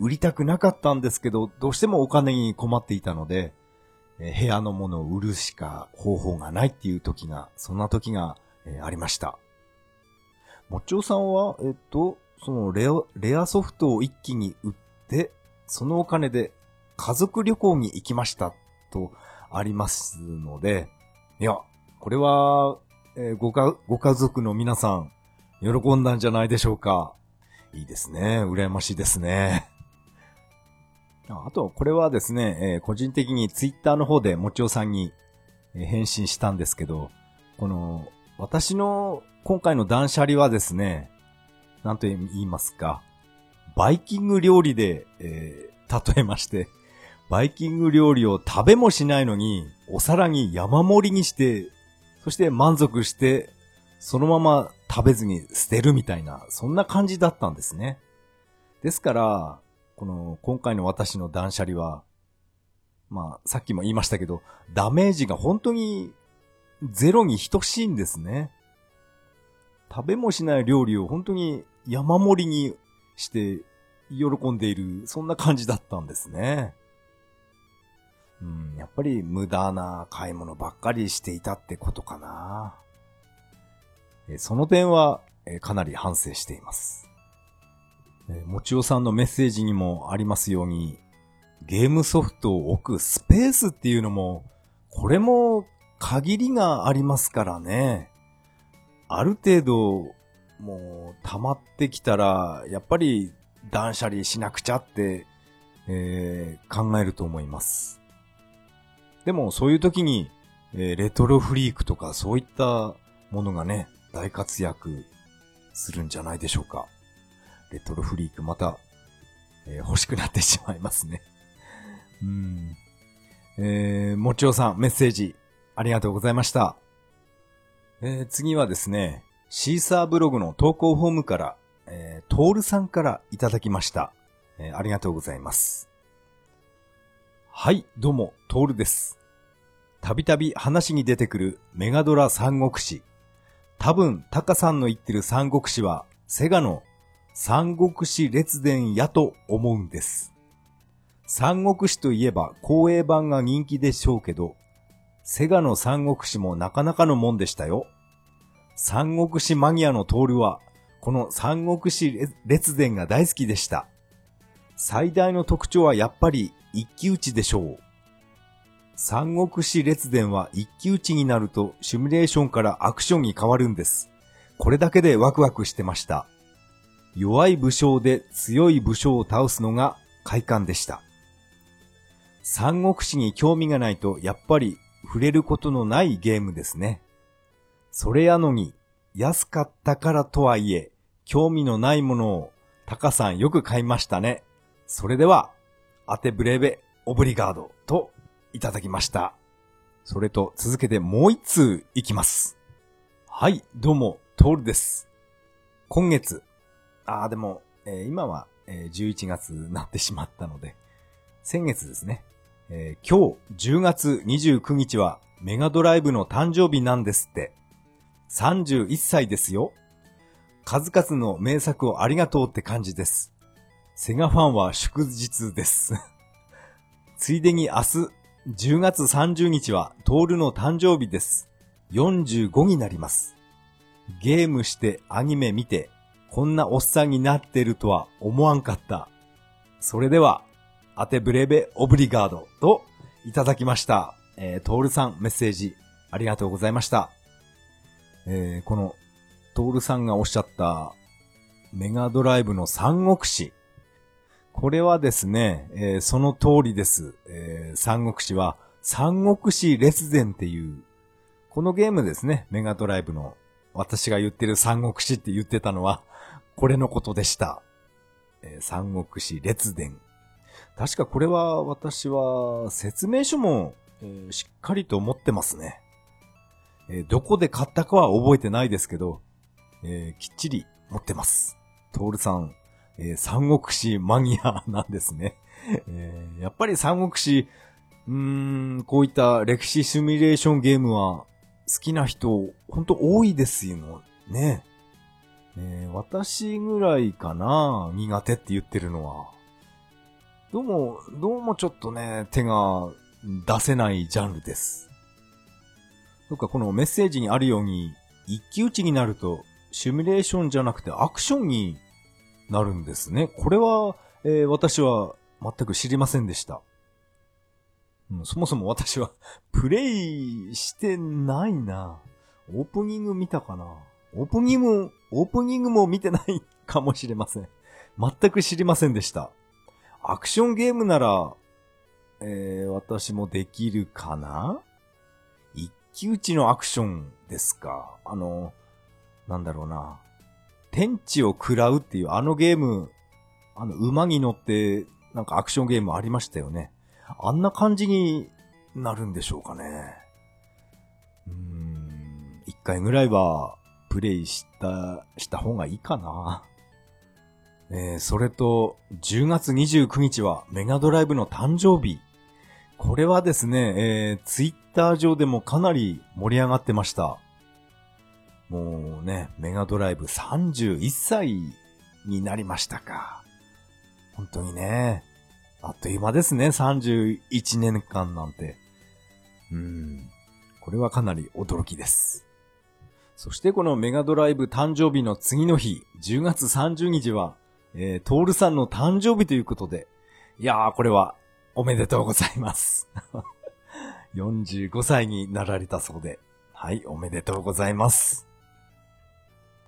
[0.00, 3.52] 売りたくなかったんですけど、どうしてもお金に困っていたので、
[4.20, 9.38] え部屋のものを売るしか方法がないっていう時が、そんな時が、えありました。
[10.68, 14.74] もちおさんは、えっと、そのレア、レアソフトを一気に売っ
[15.08, 15.32] て、
[15.66, 16.52] そのお金で
[16.96, 18.52] 家族旅行に行きました
[18.90, 19.12] と
[19.50, 20.88] ありますので、
[21.40, 21.58] いや、
[22.00, 22.78] これは、
[23.16, 25.12] えー、ごか、ご家族の皆さん、
[25.60, 27.14] 喜んだんじゃないでしょうか。
[27.72, 28.42] いいですね。
[28.44, 29.67] 羨ましいですね。
[31.30, 35.12] あと、これはですね、えー、個人的にツイッターの方でもちおさんに、
[35.74, 37.10] 返信したんですけど、
[37.58, 41.10] この、私の今回の断捨離はですね、
[41.84, 43.02] なんと言いますか、
[43.76, 46.68] バイキング料理で、えー、例えまして、
[47.28, 51.66] バイキング料理を食べもしないのに、お皿に山盛りにして、
[52.24, 53.50] そして満足して、
[54.00, 57.98] そのまま食べずに捨てるみたいな、そんな感じだったんですね。
[58.82, 59.58] ですから、
[59.98, 62.04] この、今回の私の断捨離は、
[63.10, 66.12] まあ、さっきも言いましたけど、ダメージが本当に
[66.88, 68.52] ゼロに等しいんですね。
[69.92, 72.76] 食べもしない料理を本当に山盛りに
[73.16, 73.64] して
[74.10, 76.74] 喜んでいる、そんな感じだったんですね。
[78.40, 82.76] うん、やっぱり無駄な買い物ばっかりしていたってことかな。
[84.36, 85.22] その点は
[85.60, 87.07] かなり反省しています。
[88.46, 90.98] もちおさんのメッセージにもありますように、
[91.66, 94.44] ゲームソフトを置くスペースっていうのも、
[94.90, 95.66] これも
[95.98, 98.10] 限りがありますからね。
[99.08, 100.14] ある程度、
[100.60, 103.32] もう溜まってきたら、やっぱり
[103.70, 105.26] 断捨離しなくちゃって、
[105.88, 108.00] えー、考えると思います。
[109.24, 110.30] でもそういう時に、
[110.74, 112.94] えー、レトロフリークとかそういった
[113.30, 115.04] ものがね、大活躍
[115.72, 116.86] するんじゃないでしょうか。
[117.70, 118.78] レトロフリークまた、
[119.66, 121.22] えー、欲しくなってしまいますね。
[122.22, 122.76] うん。
[123.58, 125.36] えー、もちおさん、メッセージ、
[125.74, 126.76] ありがとうございました。
[128.00, 134.12] えー、次はですね、シーサーブログの投稿フォームから、えー、トールさんからいただきました。
[134.58, 135.88] えー、ありがとうございます。
[137.50, 139.18] はい、どうも、トールです。
[140.00, 143.02] たびたび話に出てくるメガドラ三国志。
[143.78, 146.82] 多分、タカさんの言ってる三国志は、セガの
[147.40, 150.34] 三国志列伝やと思うんです。
[151.24, 154.56] 三国志といえば公営版が人気でしょうけど、
[155.22, 157.86] セガの三国志もなかなかのもんでしたよ。
[158.74, 160.58] 三国志マニアのトールは、
[161.00, 163.86] この三国志列伝が大好きでした。
[164.74, 167.78] 最大の特徴はやっぱり一騎打ちでしょう。
[168.96, 174.10] 三国志列伝は一騎打ちになるとシミュレーションからアクションに変わるんです。
[174.58, 176.26] これだけでワクワクしてました。
[177.18, 181.02] 弱い武将で強い武将を倒すのが快感でした。
[182.42, 187.02] 三国志に興味がないとやっぱり触れることのないゲームですね。
[187.90, 188.72] それやのに
[189.14, 190.92] 安かったからとはいえ
[191.24, 192.52] 興味のないものを
[192.86, 194.44] タカさんよく買いましたね。
[194.86, 195.50] それでは、
[196.06, 198.12] アテブレベオブリガードと
[198.54, 199.34] いただきました。
[200.04, 202.56] それと続けてもう一通いきます。
[203.28, 205.06] はい、どうも、トールです。
[205.88, 206.42] 今月、
[207.08, 210.76] ああ、でも、えー、今は、えー、11月になってしまったので、
[211.42, 212.22] 先月ですね、
[212.68, 217.52] えー、今日10月29日はメガドライブの誕生日なんですって。
[218.30, 219.72] 31歳ですよ。
[220.66, 223.32] 数々の名作をありがとうって感じです。
[223.94, 225.94] セガファンは祝日です。
[227.16, 227.78] ついでに明日
[228.48, 231.48] 10月30日はトールの誕生日です。
[231.92, 233.34] 45になります。
[234.22, 235.88] ゲームしてアニメ見て
[236.30, 239.08] こんなおっさんになってるとは思わんかった。
[239.80, 240.42] それでは、
[240.94, 242.82] アテブレベオブリガードと
[243.24, 244.14] いただきました。
[244.36, 245.74] えー、トールさんメッセージ
[246.10, 247.10] ありがとうございました。
[248.26, 248.94] えー、この、
[249.54, 250.92] トールさんがおっしゃった
[251.72, 253.52] メガドライブの三国志。
[254.52, 257.14] これはですね、えー、その通りです。
[257.28, 260.82] えー、三国志は三国志列伝っていう、
[261.50, 263.36] このゲームですね、メガドライブの。
[263.74, 266.02] 私が言ってる三国志って言ってたのは、
[266.58, 267.62] これのことでした。
[268.42, 270.00] えー、三国志列伝。
[270.76, 275.80] 確かこれは私は説明書も、えー、しっかりと持ってますね。
[276.90, 279.20] えー、どこで買ったかは覚えてないですけど、
[279.84, 281.56] えきっちり持ってます。
[281.92, 282.52] トールさん、
[282.98, 285.36] え三国志マニアなんですね。
[285.86, 287.46] えやっぱり三国志、
[288.08, 291.18] うーん、こういった歴史シミュレーションゲームは
[291.72, 294.64] 好きな人、ほんと多いですよね。
[295.60, 299.26] えー、私ぐらいかな苦手って言ってるのは。
[300.52, 302.88] どうも、どうもちょっとね、手が
[303.44, 304.88] 出せないジャンルです。
[306.30, 307.92] どっかこのメッセージにあるように、
[308.28, 309.42] 一騎打ちになると、
[309.72, 311.76] シミュレーションじゃなくてアクションに
[312.50, 313.26] なるんですね。
[313.26, 316.60] これは、えー、私は全く知りませんでした。
[318.12, 319.10] うん、そもそも私は
[319.50, 322.00] プレイしてないな。
[322.54, 323.76] オープニング見たかな
[324.14, 327.48] オープニング、オープニングも見てないかもしれません。
[327.98, 329.30] 全く知りませんでした。
[330.02, 331.34] アクションゲームなら、
[332.20, 334.60] えー、私もできるかな？
[335.54, 337.98] 一騎打ちのアクションですか？
[338.04, 338.52] あの、
[339.28, 340.00] なんだろうな。
[340.70, 342.90] 天地を食らうっていうあのゲーム、
[343.56, 346.70] あの馬に乗ってなんかアクションゲームありましたよね。
[347.20, 348.30] あんな感じに
[348.74, 349.64] なるんでしょうかね。
[351.26, 353.57] うーん、一回ぐらいは
[353.88, 356.42] プレイした、した方がいいかな。
[357.70, 361.98] えー、それと、10月29日はメガドライブの誕生日。
[362.78, 367.18] これはですね、えー、ツイッター上でもかなり盛り上がってました。
[368.48, 371.34] もうね、メガドライブ31歳
[372.06, 373.22] になりましたか。
[374.14, 375.02] 本当にね、
[375.60, 378.56] あっという間ですね、31年間なんて。
[379.52, 380.08] うん。
[380.60, 382.27] これはかなり驚きです。
[383.18, 387.34] そしてこのメガドライブ誕生日の次の日、10月30日は、
[387.74, 389.88] えー、トールさんの誕生日ということで、
[390.38, 391.16] いやー、これは
[391.56, 392.88] おめでとうございます。
[394.14, 396.20] 45歳になられたそうで、
[396.52, 398.28] はい、おめでとうございます。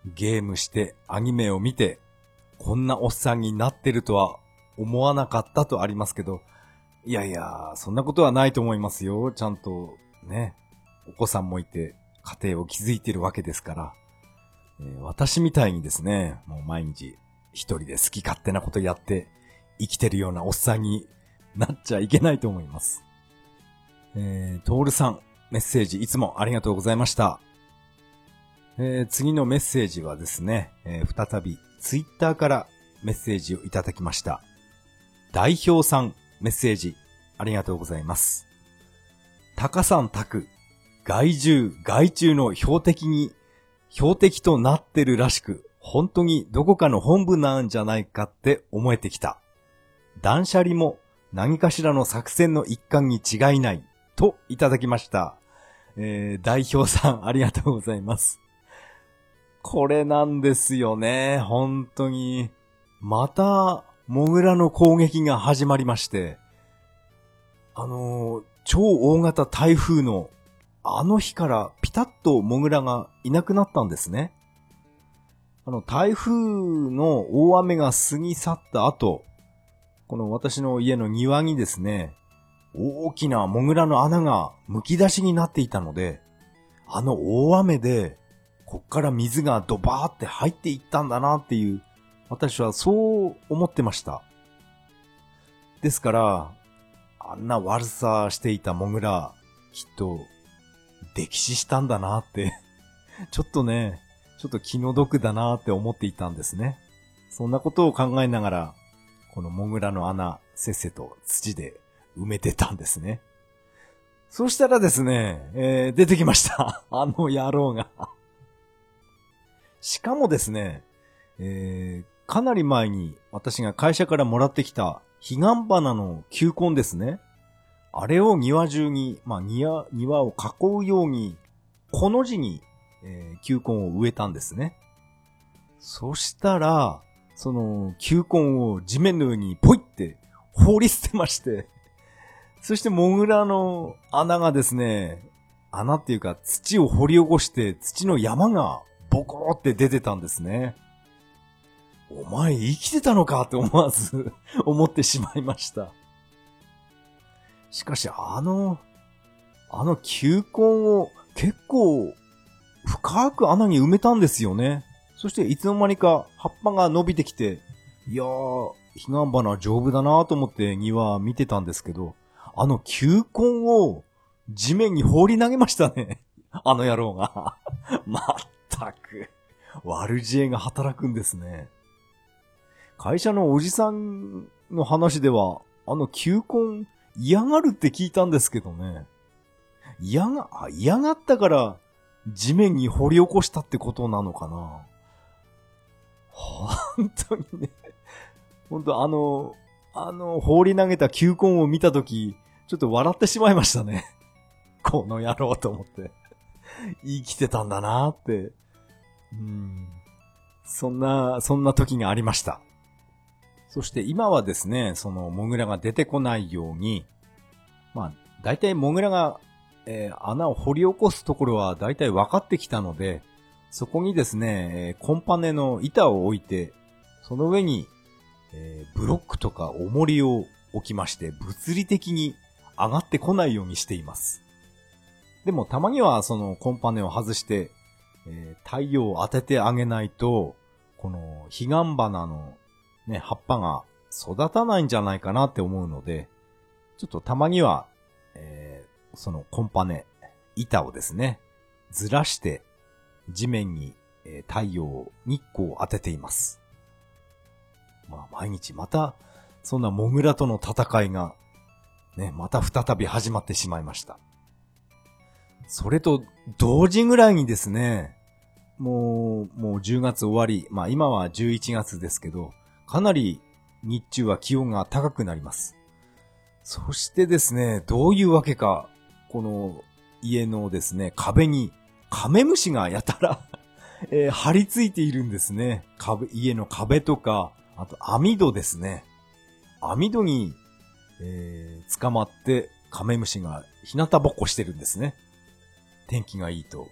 [0.04, 1.98] ゲームしてアニメを見て、
[2.56, 4.38] こんなおっさんになってるとは
[4.78, 6.40] 思わなかったとありますけど、
[7.04, 9.32] いやいや、そんなことはないと思いますよ。
[9.32, 9.96] ちゃんと、
[10.28, 10.54] ね、
[11.08, 13.94] お子さんもいて、家庭を築いてるわけですから、
[14.80, 17.16] えー私みたいにですね、もう毎日
[17.52, 19.28] 一人で好き勝手なことやって
[19.78, 21.06] 生きてるようなおっさんに
[21.56, 23.02] なっちゃいけないと思います。
[24.16, 27.40] えー、トールさん、メッセージいつもありがとうございました。
[28.78, 32.66] えー次のメッセージはですね、えー再びツイッターから
[33.02, 34.42] メッセージをいただきました。
[35.32, 36.96] 代表さん、メッセージ
[37.38, 38.46] ありがとうございます。
[39.56, 40.46] タカさん宅、
[41.10, 43.32] 害獣、害虫の標的に、
[43.88, 49.40] 標的となってるらしく、本当にどこかの本部なんじゃないかって思えてきた。
[50.22, 51.00] 断捨離も
[51.32, 53.82] 何かしらの作戦の一環に違いない、
[54.14, 55.34] といただきました。
[55.96, 58.38] えー、代表さん、ありがとうございます。
[59.62, 62.50] これなんですよね、本当に。
[63.00, 66.38] また、モグラの攻撃が始まりまして、
[67.74, 70.30] あのー超大型台風の
[70.82, 74.32] あの日からピタッとモグラがいなくなったんですね。
[75.66, 79.24] あの、台風の大雨が過ぎ去った後、
[80.08, 82.14] この私の家の庭にですね、
[82.74, 86.20] 大きなモグラの穴が剥き出しになっていたので、
[86.88, 87.14] あの
[87.46, 88.18] 大雨で、
[88.64, 91.82] こっから水がドバーって入っていったんだなっていう、
[92.28, 94.22] 私はそう思ってました。
[95.82, 96.50] ですから、
[97.18, 99.32] あんな悪さしていたモグラ、
[99.72, 100.20] きっと、
[101.16, 102.52] 溺死したんだなって、
[103.30, 104.00] ちょっとね、
[104.38, 106.78] ちょっと気の毒だなって思っていたんですね。
[107.30, 108.74] そんなことを考えながら、
[109.34, 111.80] このモグラの穴、せっせと土で
[112.16, 113.20] 埋めてたんですね。
[114.28, 116.84] そしたらですね、えー出てきました。
[116.90, 117.88] あの野郎が。
[119.80, 120.84] しかもですね、
[121.38, 125.38] えーかなり前に私が会社からもらってきた彼岸
[125.68, 127.18] 花の球根ですね。
[127.92, 131.36] あれを庭中に、まあ庭、庭を囲うように、
[131.90, 132.62] この字に、
[133.02, 134.76] えー球根を植えたんですね。
[135.78, 137.02] そしたら、
[137.34, 140.18] その球根を地面の上にポイって
[140.52, 141.68] 放り捨てまして、
[142.60, 145.30] そしてモグラの穴がですね、
[145.72, 150.76] 穴っていうか土を掘り起こして土の山がボコーって出てたんですね。
[152.10, 154.32] お前生きてたのかって思わず
[154.66, 155.92] 思ってしまいました。
[157.70, 158.78] しかしあの、
[159.70, 162.12] あの球根を結構
[162.84, 164.84] 深く穴に埋めたんですよね。
[165.16, 167.60] そしていつの間にか葉っぱが伸びてきて、
[168.08, 172.14] いやー、彼岸花丈夫だなと思って庭見てたんですけど、
[172.56, 174.02] あの球根を
[174.48, 176.20] 地面に放り投げましたね。
[176.50, 177.56] あの野郎が。
[178.06, 178.24] まっ
[178.68, 179.30] たく、
[179.84, 181.68] 悪知恵が働くんですね。
[182.98, 189.06] 会社のおじさんの話では、あの球根嫌がるって聞いたんですけどね。
[190.00, 191.76] 嫌が、嫌がったから
[192.28, 194.86] 地面に掘り起こしたってことなのかな。
[196.30, 197.70] 本当にね。
[198.68, 199.54] 本当あの、
[199.94, 202.36] あの、放り投げた球根を見たとき、
[202.68, 204.04] ちょっと笑ってしまいましたね。
[204.82, 206.12] この野郎と思って。
[207.04, 208.52] 生きてたんだなって。
[209.32, 209.88] うん。
[210.64, 212.60] そんな、そんな時がありました。
[213.70, 217.06] そして今はですね、そのモグラが出てこないように、
[217.94, 218.12] まあ、
[218.42, 219.38] 大体モグラが、
[219.86, 223.22] えー穴を掘り起こすところは大体分かってきたので、
[223.70, 226.72] そこにですね、えーコンパネの板を置いて、
[227.22, 227.86] その上に、
[228.52, 232.34] えーブロックとか重りを置きまして、物理的に
[232.76, 234.42] 上がってこないようにしています。
[235.44, 237.70] でもたまにはそのコンパネを外して、
[238.26, 240.56] えー太陽を当ててあげないと、
[240.98, 241.66] この彼岸
[241.96, 242.54] 花の
[243.10, 246.28] ね、葉っぱが育たないんじゃないかなって思うので、
[246.96, 247.86] ちょっとたまには、
[248.34, 250.06] えーそのコンパネ、
[250.54, 251.40] 板をですね、
[251.90, 252.62] ずらして
[253.28, 256.60] 地面に、えー太陽、日光を当てています。
[258.08, 259.16] まあ毎日また、
[259.64, 261.34] そんなモグラとの戦いが
[262.16, 264.18] ね、また再び始まってしまいました。
[265.66, 266.22] それと
[266.58, 268.16] 同時ぐらいにですね、
[268.78, 272.52] もう、もう10月終わり、まあ今は11月ですけど、
[272.90, 273.40] かなり
[273.84, 275.76] 日中は気温が高くなります。
[276.64, 278.90] そしてですね、どういうわけか、
[279.30, 279.84] この
[280.22, 281.72] 家のですね、壁に
[282.10, 283.40] カメムシがやたら
[284.10, 285.84] えー、張り付いているんですね。
[285.98, 289.04] 壁、家の壁とか、あと網戸ですね。
[289.80, 290.52] 網戸に、
[291.22, 295.14] えー、捕まってカメムシが日向ぼっこしてるんですね。
[296.08, 296.88] 天気がいいと。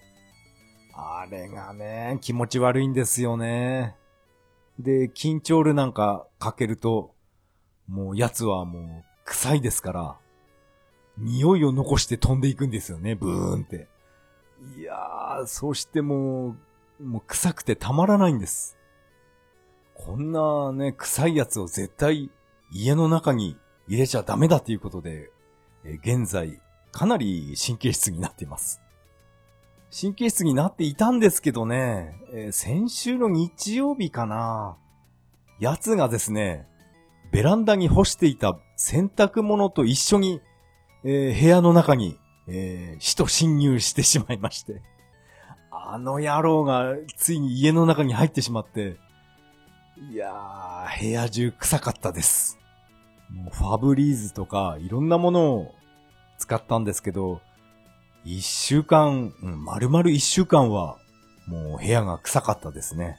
[0.95, 3.97] あれがね、気持ち悪いんですよね。
[4.79, 7.15] で、緊張ルなんかかけると、
[7.89, 10.17] もう奴はもう臭いですから、
[11.19, 13.89] 匂いを残して飛んでいくんですよね、ブーンって。
[14.77, 16.57] いやー、そしても
[17.01, 18.77] う、もう臭くてたまらないんです。
[19.95, 22.31] こんなね、臭いやつを絶対
[22.71, 23.57] 家の中に
[23.89, 25.31] 入れちゃダメだっていうことで、
[25.85, 26.61] え現在、
[26.93, 28.81] かなり神経質になっています。
[29.91, 34.77] 神経質になっていたんですけどね、えー、先週の日曜日かな。
[35.59, 36.67] やつがですね、
[37.33, 40.41] ベランダに干していた洗濯物と一緒に、
[41.05, 44.83] えー、部屋の中に、えー、死と侵入してしまいまして。
[45.71, 48.99] あの野郎がついに家の中に入ってしまって、
[50.13, 52.59] いやー、部屋中臭かったです。
[53.31, 55.75] もうファブリーズとかいろんなものを
[56.37, 57.41] 使ったんですけど、
[58.31, 60.99] 一週間、うん、丸々一週間は、
[61.47, 63.17] もう部屋が臭かったですね。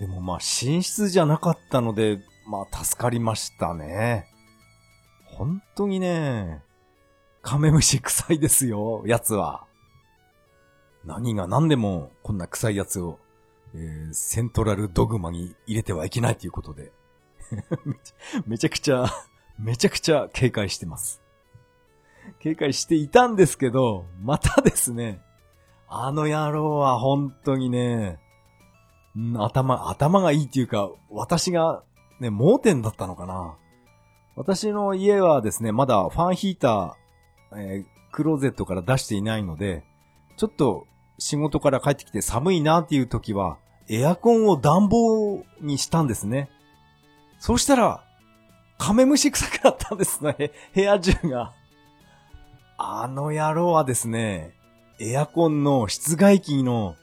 [0.00, 4.26] でもまあ寝室じゃなかったので、まあ助かりましたね。
[5.26, 6.62] 本当にね、
[7.42, 9.66] カメムシ臭いですよ、やつは。
[11.04, 13.18] 何が何でもこんな臭いやつを、
[13.74, 16.92] えー、セントラルドグマに入れてはいけないということで
[18.46, 19.04] めちゃくちゃ、
[19.58, 21.22] めちゃくちゃ警戒してます。
[22.40, 25.20] 警戒していたんですけど、またですね、
[25.88, 28.18] あの野郎は本当にね、
[29.18, 31.82] ん、頭、頭がいいっていうか、私が
[32.20, 33.56] ね、盲点だったのかな。
[34.34, 39.84] 私の家はですね、まだファンヒーター、えー、クローゼットから出していないので、
[40.36, 40.86] ちょっと
[41.18, 43.58] 仕事から帰ってきて寒いなっていう時は、
[43.88, 46.48] エアコンを暖房にしたんですね。
[47.38, 48.04] そうしたら、
[48.78, 50.52] カメムシ臭くなったんですね。
[50.74, 51.52] 部屋中が。
[52.84, 54.54] あの野郎はですね、
[54.98, 56.96] エアコンの室外機の、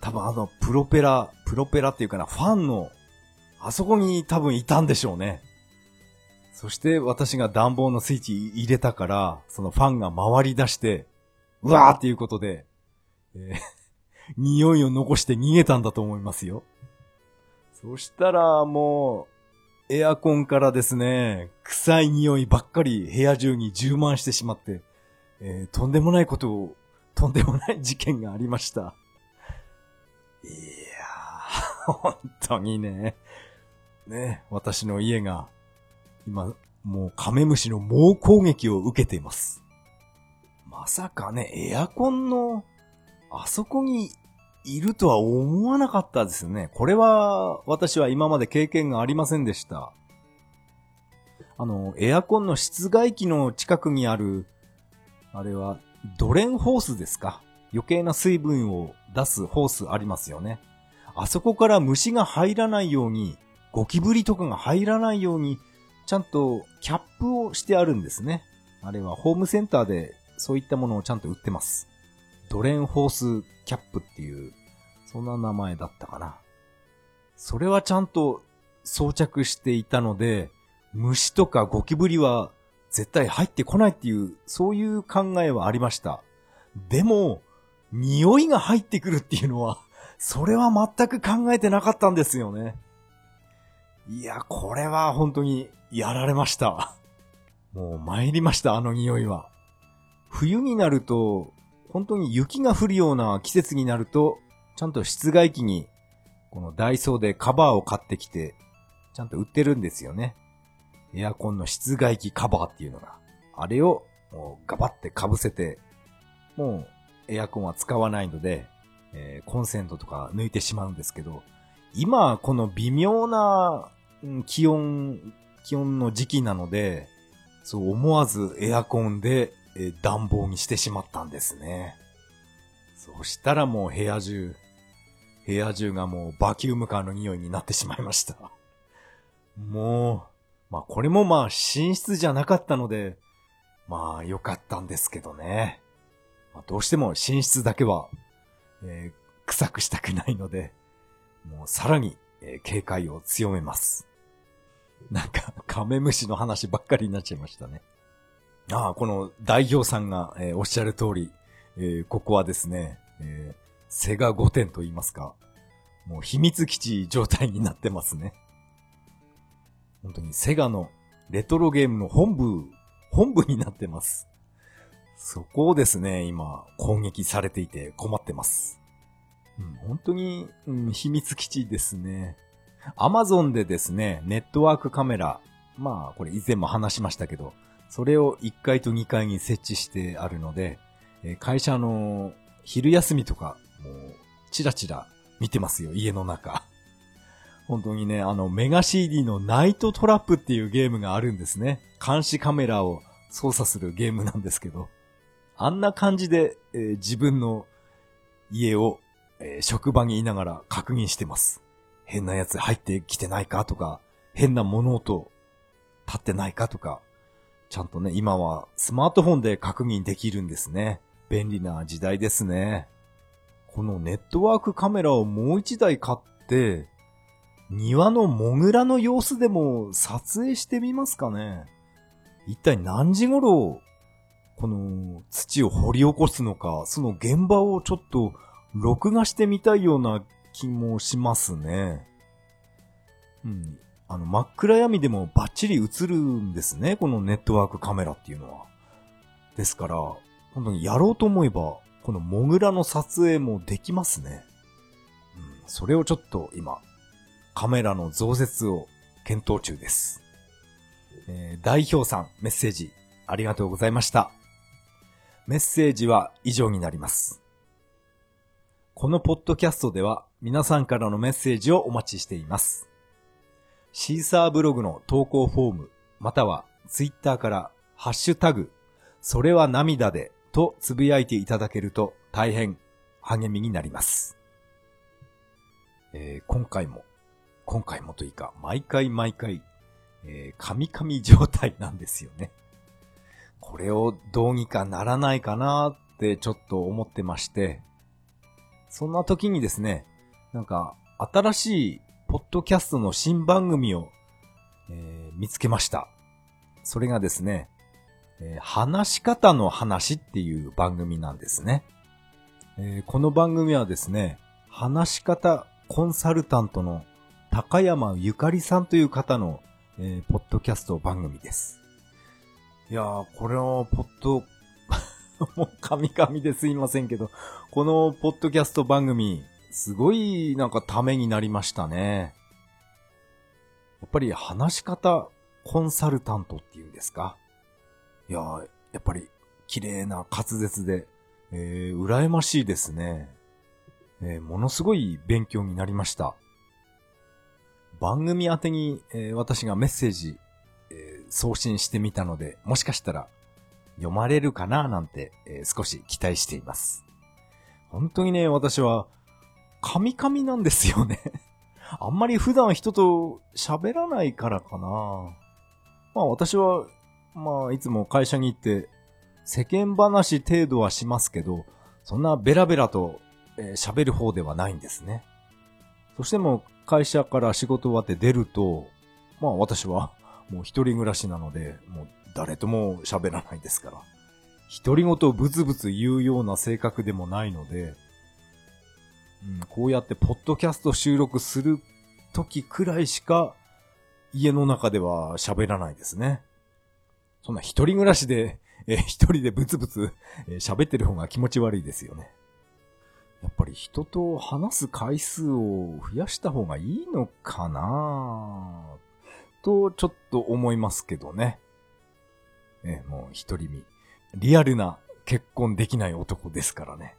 [0.00, 2.90] 多分あの、プロペラ、プロペラっていうかな、ファンの、
[3.60, 5.42] あそこに多分いたんでしょうね。
[6.54, 11.06] そして私が暖房のスイッチ入れたから、そのファンが回り出して、
[11.62, 12.64] うわーっていうことで、
[13.34, 13.54] えー、
[14.40, 16.62] 匂いを残して逃げたんだと思いますよ。
[17.74, 19.28] そしたらも
[19.90, 24.80] う、エアコンからですね、臭い匂いばっかり部屋中に充満してしまって、
[25.44, 26.76] えー、とんでもないことを、
[27.16, 28.80] とんでもない事件がありました。
[28.80, 33.16] いやー、本当にね、
[34.06, 35.48] ね、私の家が、
[36.28, 39.64] 今、もうカメムシの猛攻撃を受けています。
[40.66, 42.64] まさかね、エアコンの、
[43.32, 44.10] あそこに
[44.64, 46.70] いるとは思わなかったですね。
[46.72, 49.92] これは、私は今まで経験がありませんでした。
[51.58, 54.46] あの、エアコンの室外機の近くにある
[55.32, 55.78] あれは、
[56.18, 57.40] ドレンホースですか？
[57.72, 60.58] 余計な水分を出すホースありますよね。
[61.14, 63.38] あそこから虫が入らないように、
[63.70, 65.58] ゴキブリとかが入らないように、
[66.06, 68.42] ちゃんとキャップをしてあるんですね。
[68.82, 71.88] あれはホームセンターでそういったものをちゃんと売ってます。
[72.50, 74.52] ドレンホースキャップっていう、
[75.10, 76.36] そんな名前だったかな。
[77.36, 78.42] それはちゃんと
[78.84, 80.50] 装着していたので、
[80.92, 82.50] 虫とかゴキブリは
[82.92, 86.22] 絶対入ってこないっていう、そういう考えはありました。
[86.88, 87.40] でも、
[87.92, 89.78] 匂いが入ってくるっていうのは、
[90.18, 92.76] それは全く考えてなかったんですよね。
[94.08, 96.94] いや、これは本当にやられました。
[97.72, 99.48] もう参りました、あの匂いは。
[100.28, 101.52] 冬になると、
[101.88, 104.38] 本当に雪が降るような季節になると、
[104.76, 105.88] ちゃんと室外機に、
[106.50, 108.54] このダイソーでカバーを買ってきて、
[109.14, 110.36] ちゃんと売ってるんですよね。
[111.14, 113.14] エアコンの室外機カバーっていうのが、
[113.56, 115.78] あれをもうガバって被せて、
[116.56, 116.86] も
[117.28, 118.66] うエアコンは使わないので、
[119.14, 121.42] えー、コンセントとか抜いてしまうんですけど、
[121.94, 123.90] 今この微妙な
[124.46, 125.34] 気温、
[125.64, 127.08] 気温の時期なので、
[127.64, 129.52] そう思わずエアコンで、
[130.02, 131.94] 暖房にしてしまったんですね。
[132.96, 134.54] そしたらもう部屋中、
[135.46, 138.36] 部屋中がもうバキュームカーの匂いになってしまいました。
[139.56, 140.22] もう、
[140.72, 143.18] まあこれもまあ寝室じゃなかったので、
[143.88, 145.82] まあ良かったんですけどね。
[146.54, 148.08] まあ、どうしても寝室だけは、
[148.82, 150.72] えー、臭くしたくないので、
[151.48, 154.08] もうさらに、えー、警戒を強めます。
[155.10, 157.82] なんか、カメムシの話ばっかりになっちゃいましたね。
[158.70, 161.32] ああ、この代表さんが、えー、おっしゃる通り、
[161.76, 163.54] えー、ここはですね、えー、
[163.88, 165.34] セガ5点と言いますか、
[166.06, 168.32] もう秘密基地状態になってますね。
[170.02, 170.90] 本当にセガの
[171.30, 172.64] レトロゲームの本部、
[173.10, 174.28] 本部になってます。
[175.16, 178.80] そこをですね、今、攻撃されていて困ってます。
[179.58, 182.36] うん、本当に、うん、秘密基地ですね。
[182.96, 185.40] アマゾンでですね、ネットワークカメラ、
[185.78, 187.52] まあ、これ以前も話しましたけど、
[187.88, 190.78] それを1階と2階に設置してあるので、
[191.38, 192.32] 会社の
[192.64, 194.14] 昼休みとか、もう、
[194.50, 195.06] チラチラ
[195.40, 196.64] 見てますよ、家の中。
[197.72, 201.80] 本当にね、あの、メガ CD のナイトトラップっていうゲームがあるんですね。
[202.06, 203.00] 監視カメラを
[203.30, 204.90] 操作するゲームなんですけど。
[205.56, 207.64] あんな感じで、えー、自分の
[208.50, 209.00] 家を、
[209.40, 211.62] えー、職場にいながら確認してます。
[212.04, 214.00] 変なやつ入ってきてないかとか、
[214.34, 215.30] 変な物音
[216.06, 217.00] 立ってないかとか、
[217.70, 221.00] ちゃんとね、今はスマートフォンで確認できるんですね。
[221.30, 222.86] 便利な時代ですね。
[223.68, 226.91] このネットワークカメラをもう一台買って、
[227.70, 231.64] 庭のモグラの様子でも撮影してみますかね。
[232.46, 233.80] 一体何時頃、
[234.56, 238.32] この土を掘り起こすのか、その現場をちょっと
[238.74, 242.06] 録画してみたいような気もしますね。
[243.44, 243.78] うん。
[244.08, 248.66] あの、真っ暗闇でもバッチリ映るんですね、このネットワークカメラっていうのは。
[249.56, 249.96] ですから、
[250.54, 254.44] 本当にやろうと思えば、このモグラの撮影もできますね。
[255.62, 256.80] うん、それをちょっと今、
[257.54, 258.88] カメラの増設を
[259.24, 260.22] 検討中です。
[261.28, 262.90] えー、代表さん、メッセージ、
[263.26, 264.30] ありがとうございました。
[265.46, 267.42] メッセージは以上になります。
[268.94, 272.88] このポッドキャストでは皆さんからのメッセージをお待ちしています。
[273.92, 275.90] シーサーブログの投稿フォーム、
[276.20, 278.70] またはツイッターからハッシュタグ、
[279.20, 282.78] それは涙でとつぶやいていただけると大変
[283.20, 284.36] 励みになります。
[286.12, 287.04] えー、今回も
[287.64, 289.62] 今回もというか、毎回毎回、
[290.24, 292.50] えー、神々状態なんですよね。
[293.60, 297.80] これをどうにかならないかなってちょっと思ってまして、
[298.88, 300.04] そんな時にですね、
[300.52, 304.08] なんか、新しいポッドキャストの新番組を、
[304.90, 306.08] えー、見つけました。
[306.82, 307.68] それがですね、
[308.40, 311.84] えー、話し方の話っていう番組なんですね。
[312.78, 314.38] えー、この番組はですね、
[314.68, 317.04] 話し方コンサルタントの
[317.52, 319.60] 高山ゆかりさんという方の、
[319.98, 321.78] えー、ポッドキャスト番組です。
[322.88, 324.42] いやー、これのポッド、
[325.54, 327.30] もう神々ですいませんけど、
[327.70, 332.34] このポッドキャスト番組、すごいなんかためになりましたね。
[334.00, 335.28] やっぱり話し方
[335.64, 337.36] コンサルタントっていうんですか？
[338.30, 339.28] いやー、やっぱり
[339.66, 341.06] 綺麗な滑舌で、
[341.50, 343.28] えー、羨ましいですね。
[344.22, 346.34] えー、ものすごい勉強になりました。
[348.02, 350.36] 番組宛てに、えー、私がメッセージ、
[350.90, 353.28] えー、送信してみたので、もしかしたら
[353.94, 357.04] 読まれるかななんて、えー、少し期待しています。
[357.90, 359.06] 本当にね、私は、
[359.80, 361.20] カミカミなんですよね
[362.00, 364.88] あんまり普段人と喋らないからかな。
[366.16, 366.86] まあ私は、
[367.36, 368.88] まあいつも会社に行って
[369.44, 371.64] 世間話程度はしますけど、
[372.02, 373.20] そんなベラベラと
[373.56, 375.22] 喋、えー、る方ではないんですね。
[376.16, 378.86] そしても会社から仕事終わって出ると、
[379.40, 380.12] まあ私は
[380.50, 384.02] もう一人暮らしなので、もう誰とも喋らないですから。
[384.84, 387.94] 独り言ブツブツ言うような性格でもないので、
[389.44, 391.78] うん、こうやってポッドキャスト収録する
[392.32, 393.54] 時くらいしか
[394.32, 396.40] 家の中では喋らないですね。
[397.42, 400.12] そんな一人暮らしで、え一人でブツブツ
[400.58, 402.30] 喋ってる方が気持ち悪いですよね。
[403.42, 408.96] やっぱり人と話す回数を増やした方がいいのかな？
[409.62, 411.58] と、ちょっと思いますけどね。
[412.84, 413.84] え、もう一人身。
[414.34, 417.16] リアルな結婚できない男ですからね。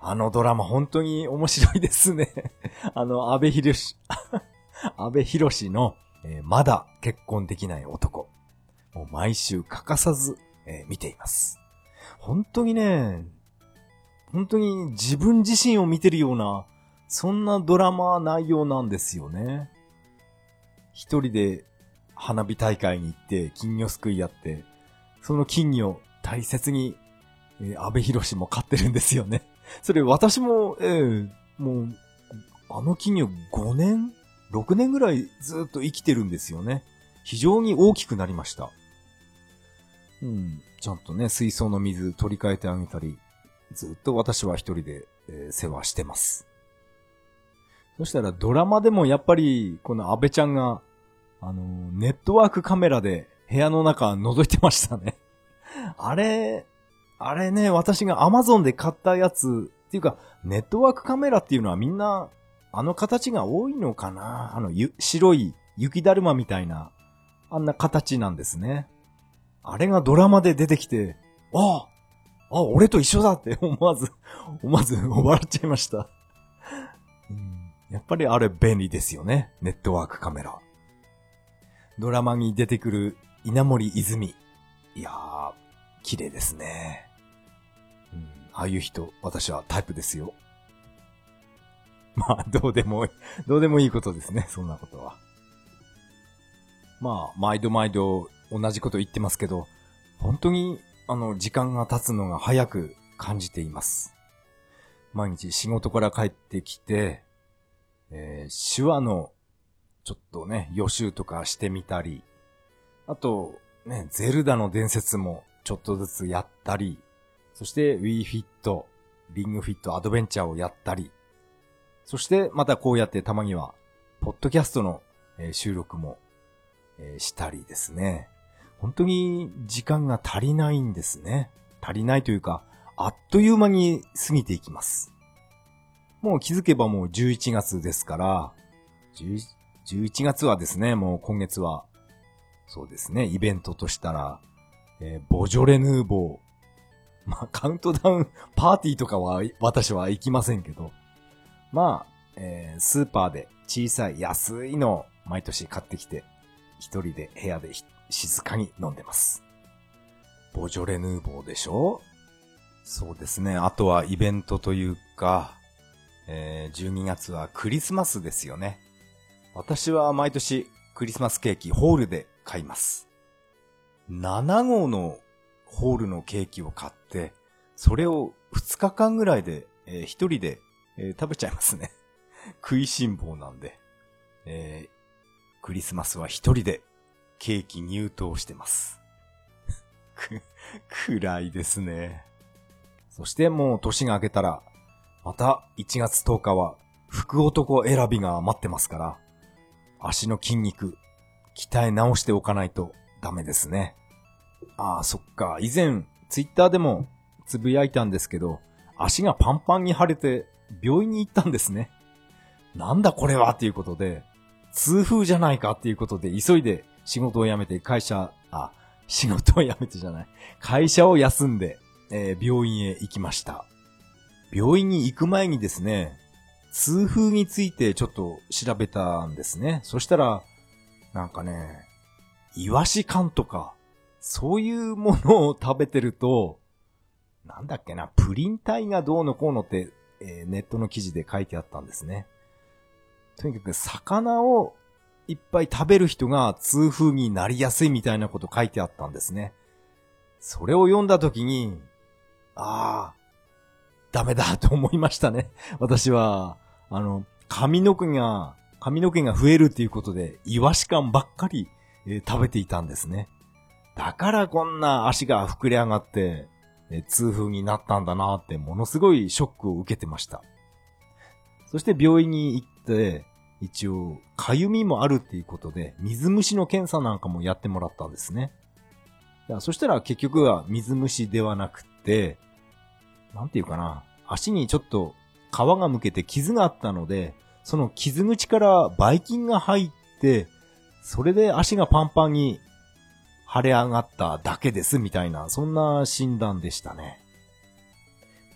[0.00, 2.32] あのドラマ本当に面白いですね。
[2.94, 3.96] あの、安倍博士、
[4.96, 8.28] 安倍博士の、えー、まだ結婚できない男。
[8.94, 11.58] もう毎週欠かさず、えー、見ています。
[12.18, 13.26] 本当にね、
[14.32, 16.66] 本当に自分自身を見てるような、
[17.08, 19.70] そんなドラマ内容なんですよね。
[20.92, 21.64] 一人で
[22.14, 24.64] 花火大会に行って金魚すくいやって、
[25.22, 26.96] その金魚大切に、
[27.60, 29.42] えー、安倍博士も飼ってるんですよね。
[29.82, 31.88] それ私も、えー、もう、
[32.70, 34.12] あの金魚5年
[34.52, 36.84] ?6 年ぐらいずっと生きてるんですよね。
[37.24, 38.70] 非常に大きくなりました。
[40.22, 40.60] うん。
[40.80, 43.18] ちゃんとね、水槽の水取り替えてあげたり、
[43.72, 46.46] ずっと私は一人で、えー、世話してます。
[47.98, 50.80] そしたらドラマでもやっぱり、この安倍ちゃんが、
[51.40, 55.16] あのー、ネットワークカメラで部屋の中覗いてましたね。
[55.98, 56.66] あれ、
[57.18, 62.28] あれね、私が Amazon で買ったやつ、っていうか、ネットワークカメラっていうのはみんな、
[62.70, 64.54] あの形が多いのかな？
[64.54, 66.92] あの、ゆ、白い雪だるまみたいな、
[67.50, 68.86] あんな形なんですね。
[69.62, 71.16] あれがドラマで出てきて、
[71.54, 71.88] ああ
[72.50, 74.12] あ、俺と一緒だって 思わず、
[74.62, 76.08] 思わず笑っちゃいました。
[77.90, 79.50] やっぱりあれ便利ですよね。
[79.62, 80.58] ネットワークカメラ。
[81.98, 84.34] ドラマに出てくる稲森泉。
[84.94, 85.52] いやー、
[86.02, 87.06] 綺麗ですね。
[88.12, 90.34] うん、ああいう人、私はタイプですよ。
[92.14, 93.10] まあ、どうでもいい、
[93.46, 95.16] どうでもいいことですね、そんなことは。
[97.00, 99.66] まあ、毎度毎度同じこと言ってますけど、
[100.18, 100.80] 本当に、
[101.10, 104.14] あの、時間が経つのが早く感じています。
[105.14, 107.22] 毎日仕事から帰ってきて、
[108.10, 109.32] えー、手話の、
[110.04, 112.22] ちょっとね、予習とかしてみたり、
[113.06, 113.54] あと、
[113.86, 116.98] ね、ゼルダの伝説もちょっとずつやったり、
[117.54, 118.84] そして Wii Fit、
[119.30, 121.10] リングフィットアドベンチャーをやったり、
[122.04, 123.74] そしてまたこうやってたまには、
[124.20, 125.02] ポッドキャストの、
[125.52, 126.18] 収録も、
[127.16, 128.28] したりですね。
[128.78, 131.50] 本当に時間が足りないんですね。
[131.80, 132.62] 足りないというか、
[132.96, 135.12] あっという間に過ぎていきます。
[136.20, 138.52] もう気づけばもう11月ですから、
[139.14, 141.84] 11月はですね、もう今月は、
[142.66, 144.40] そうですね、イベントとしたら、
[145.00, 146.38] えー、ボジョレ・ヌーボー。
[147.24, 150.92] まあ、カウントダウン、パーティーとかは私は行きませんけど、
[151.72, 156.24] まあ、えー、スーパーで小さい安いのを毎年買ってきて、
[156.80, 157.72] 一人で部屋で
[158.10, 159.42] 静かに飲んでます。
[160.54, 162.00] ボジョレ・ヌーボーでしょ？
[162.84, 163.56] そうですね。
[163.56, 165.54] あとはイベントというか、
[166.26, 168.78] えー、12月はクリスマスですよね。
[169.54, 173.08] 私は毎年クリスマスケーキホールで買います。
[174.10, 175.18] 7号の
[175.66, 177.34] ホールのケーキを買って、
[177.76, 180.60] それを2日間ぐらいで、えー、一人で、
[180.96, 181.90] えー、食べちゃいますね。
[182.62, 183.78] 食いしん坊なんで。
[184.46, 184.88] えー、
[185.62, 186.80] クリスマスは一人で
[187.38, 189.00] ケーキ入刀してます。
[190.14, 190.42] く、
[191.06, 192.24] 暗いですね。
[193.08, 194.62] そしてもう年が明けたら、
[195.24, 196.76] また1月10日は
[197.08, 199.18] 福男選びが待ってますから、
[200.00, 200.96] 足の筋肉、
[201.56, 203.96] 鍛え直しておかないとダメですね。
[204.76, 205.58] ああ、そっか。
[205.60, 207.08] 以前、ツイッターでも
[207.46, 208.60] つぶやいたんですけど、
[208.96, 210.46] 足がパンパンに腫れて
[210.82, 211.90] 病院に行ったんですね。
[212.74, 214.22] なんだこれはっていうことで、
[214.72, 218.70] 痛風じゃないかっていうことで急いで仕事を辞めて会社、あ、
[219.06, 220.28] 仕事を辞めてじゃない。
[220.60, 221.78] 会社を休んで、
[222.10, 223.64] えー、病院へ行きました。
[224.52, 226.12] 病院に行く前にですね、
[226.70, 229.80] 痛風についてちょっと調べたんですね。
[229.84, 230.42] そしたら、
[231.14, 231.86] なんかね、
[232.54, 233.72] イワシ缶とか、
[234.20, 236.58] そういうものを食べてると、
[237.46, 239.90] なんだっけな、プリン体がどうのこうのって、
[240.20, 242.26] えー、ネットの記事で書いてあったんですね。
[243.36, 244.74] とにかく魚を
[245.28, 249.52] いっぱい食べる人が痛風になりやすいみたいなこと書いてあったんですね。
[250.40, 251.78] それを読んだときに、
[252.54, 253.14] ああ、
[254.10, 255.50] ダメだと思いましたね。
[255.78, 256.56] 私は、
[256.90, 261.68] あの、髪の毛が、髪の毛が増えるっていうことで、イワシ感ばっかり、
[262.06, 263.28] えー、食べていたんですね。
[263.96, 266.48] だからこんな足が膨れ上がって、
[266.90, 270.42] えー、痛風になったんだなってものすごいショックを受けてました。
[271.66, 273.26] そして病院に行って、
[273.60, 278.52] 一応、かゆみもあるっていうことで、水虫の検査なんかもやってもらったんですね。
[279.60, 282.38] そしたら結局は水虫ではなくて、
[283.34, 285.14] なんていうかな、足にちょっと
[285.52, 287.34] 皮がむけて傷があったので、
[287.64, 289.90] その傷口からばい菌が入っ
[290.20, 290.46] て、
[291.02, 292.60] それで足がパンパンに
[293.52, 297.18] 腫れ上がっただけですみたいな、そんな診断でしたね。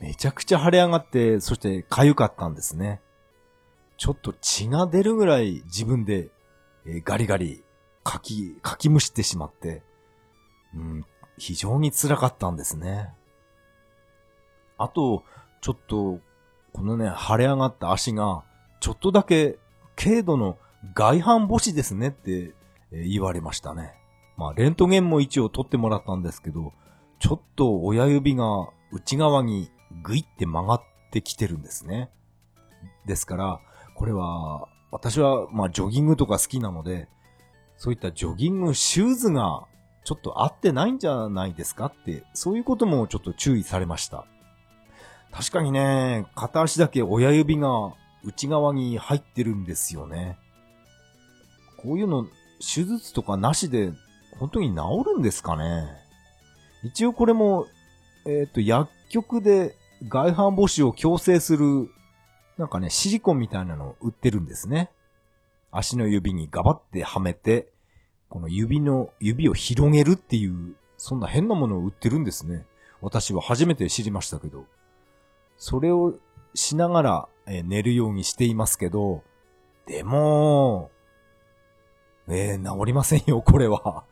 [0.01, 3.01] めちゃくちゃ腫れ上がって、そして痒かったんですね。
[4.03, 6.31] ちょっと血が出るぐらい自分で、
[6.85, 7.63] えー、ガリガリ
[8.03, 9.85] かき、かきむしってしまって、
[10.75, 11.05] うん、
[11.39, 13.11] 非常に辛かったんですね。
[14.77, 15.23] あと、
[15.61, 16.19] ちょっと、
[16.73, 18.43] このね、腫れ上がった足が、
[18.81, 19.61] ちょっとだけ、
[19.95, 20.59] 軽度の
[20.95, 22.55] 外反母趾ですねって、
[22.91, 23.95] え言われましたね。
[24.37, 26.73] まあ、レントゲンも一応取ってもらったんですけど、
[27.21, 29.71] ちょっと親指が内側に
[30.03, 30.83] グイって曲がっ
[31.13, 32.11] てきてるんですね。
[33.07, 33.61] ですから、
[33.95, 37.09] これは、私は、まあ、ジョギングとか好きなので、
[37.77, 39.65] そういったジョギングシューズが
[40.05, 44.27] ちょっと合ってないんじゃないですかって、そういうこともちょっと注意されました。
[45.33, 50.39] 確かにね、片足だけ親指が内側に入ってるんですよね。
[51.79, 52.25] こういうの、
[52.61, 53.93] 手術とかなしで
[54.39, 54.83] 本当に治
[55.15, 55.89] るんですかね
[56.85, 57.67] 一応これも、
[58.27, 59.77] えっ、と、薬局で
[60.09, 61.89] 外反母趾を矯正する、
[62.59, 64.91] なんかね、シリコンみたいなのを売ってるんですね。
[65.71, 67.69] 足の指にガバってはめて、
[68.29, 72.67] この指の、指を広げるっていう、そんな変なものを売ってるんですね。
[73.01, 74.67] 私は初めて知りましたけど。
[75.57, 76.15] それを
[76.55, 79.23] しながら、え寝るようにしていますけど、
[79.87, 80.91] でも、
[82.29, 84.05] えー治りませんよ、これは。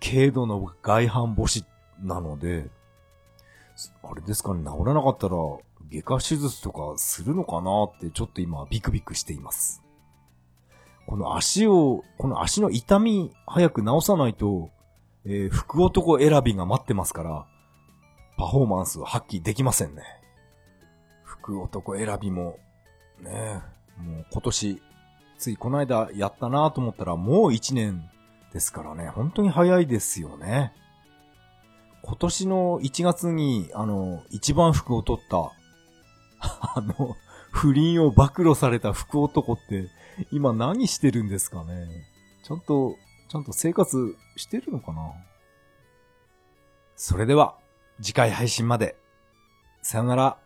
[0.00, 1.64] 軽度の外反母趾
[2.02, 2.68] なので、
[4.02, 5.36] あれですかね、治らなかったら、
[5.90, 9.82] 外科手術とかするのかなってちょっと今ビクビクしています。
[11.06, 14.70] この足を、この足の痛み早く治さないと、
[15.24, 17.46] えー福男選びが待ってますから、
[18.36, 20.02] パフォーマンスを発揮できませんね。
[21.22, 22.58] 福男選びも、
[23.20, 23.62] ね
[23.96, 24.82] もう今年、
[25.38, 28.08] ついこの間やったなと思ったらもう一年
[28.52, 30.72] ですからね、本当に早いですよね。
[32.02, 35.52] 今年の1月に、あの、一番服を取った、
[36.40, 37.16] あの、
[37.50, 39.88] 不倫を暴露された福男って、
[40.30, 41.86] 今何してるんですかね？
[42.42, 42.96] ちゃんと、
[43.28, 45.12] ちゃんと生活してるのかな？
[46.96, 47.56] それでは、
[48.00, 48.96] 次回配信まで。
[49.82, 50.38] さよなら。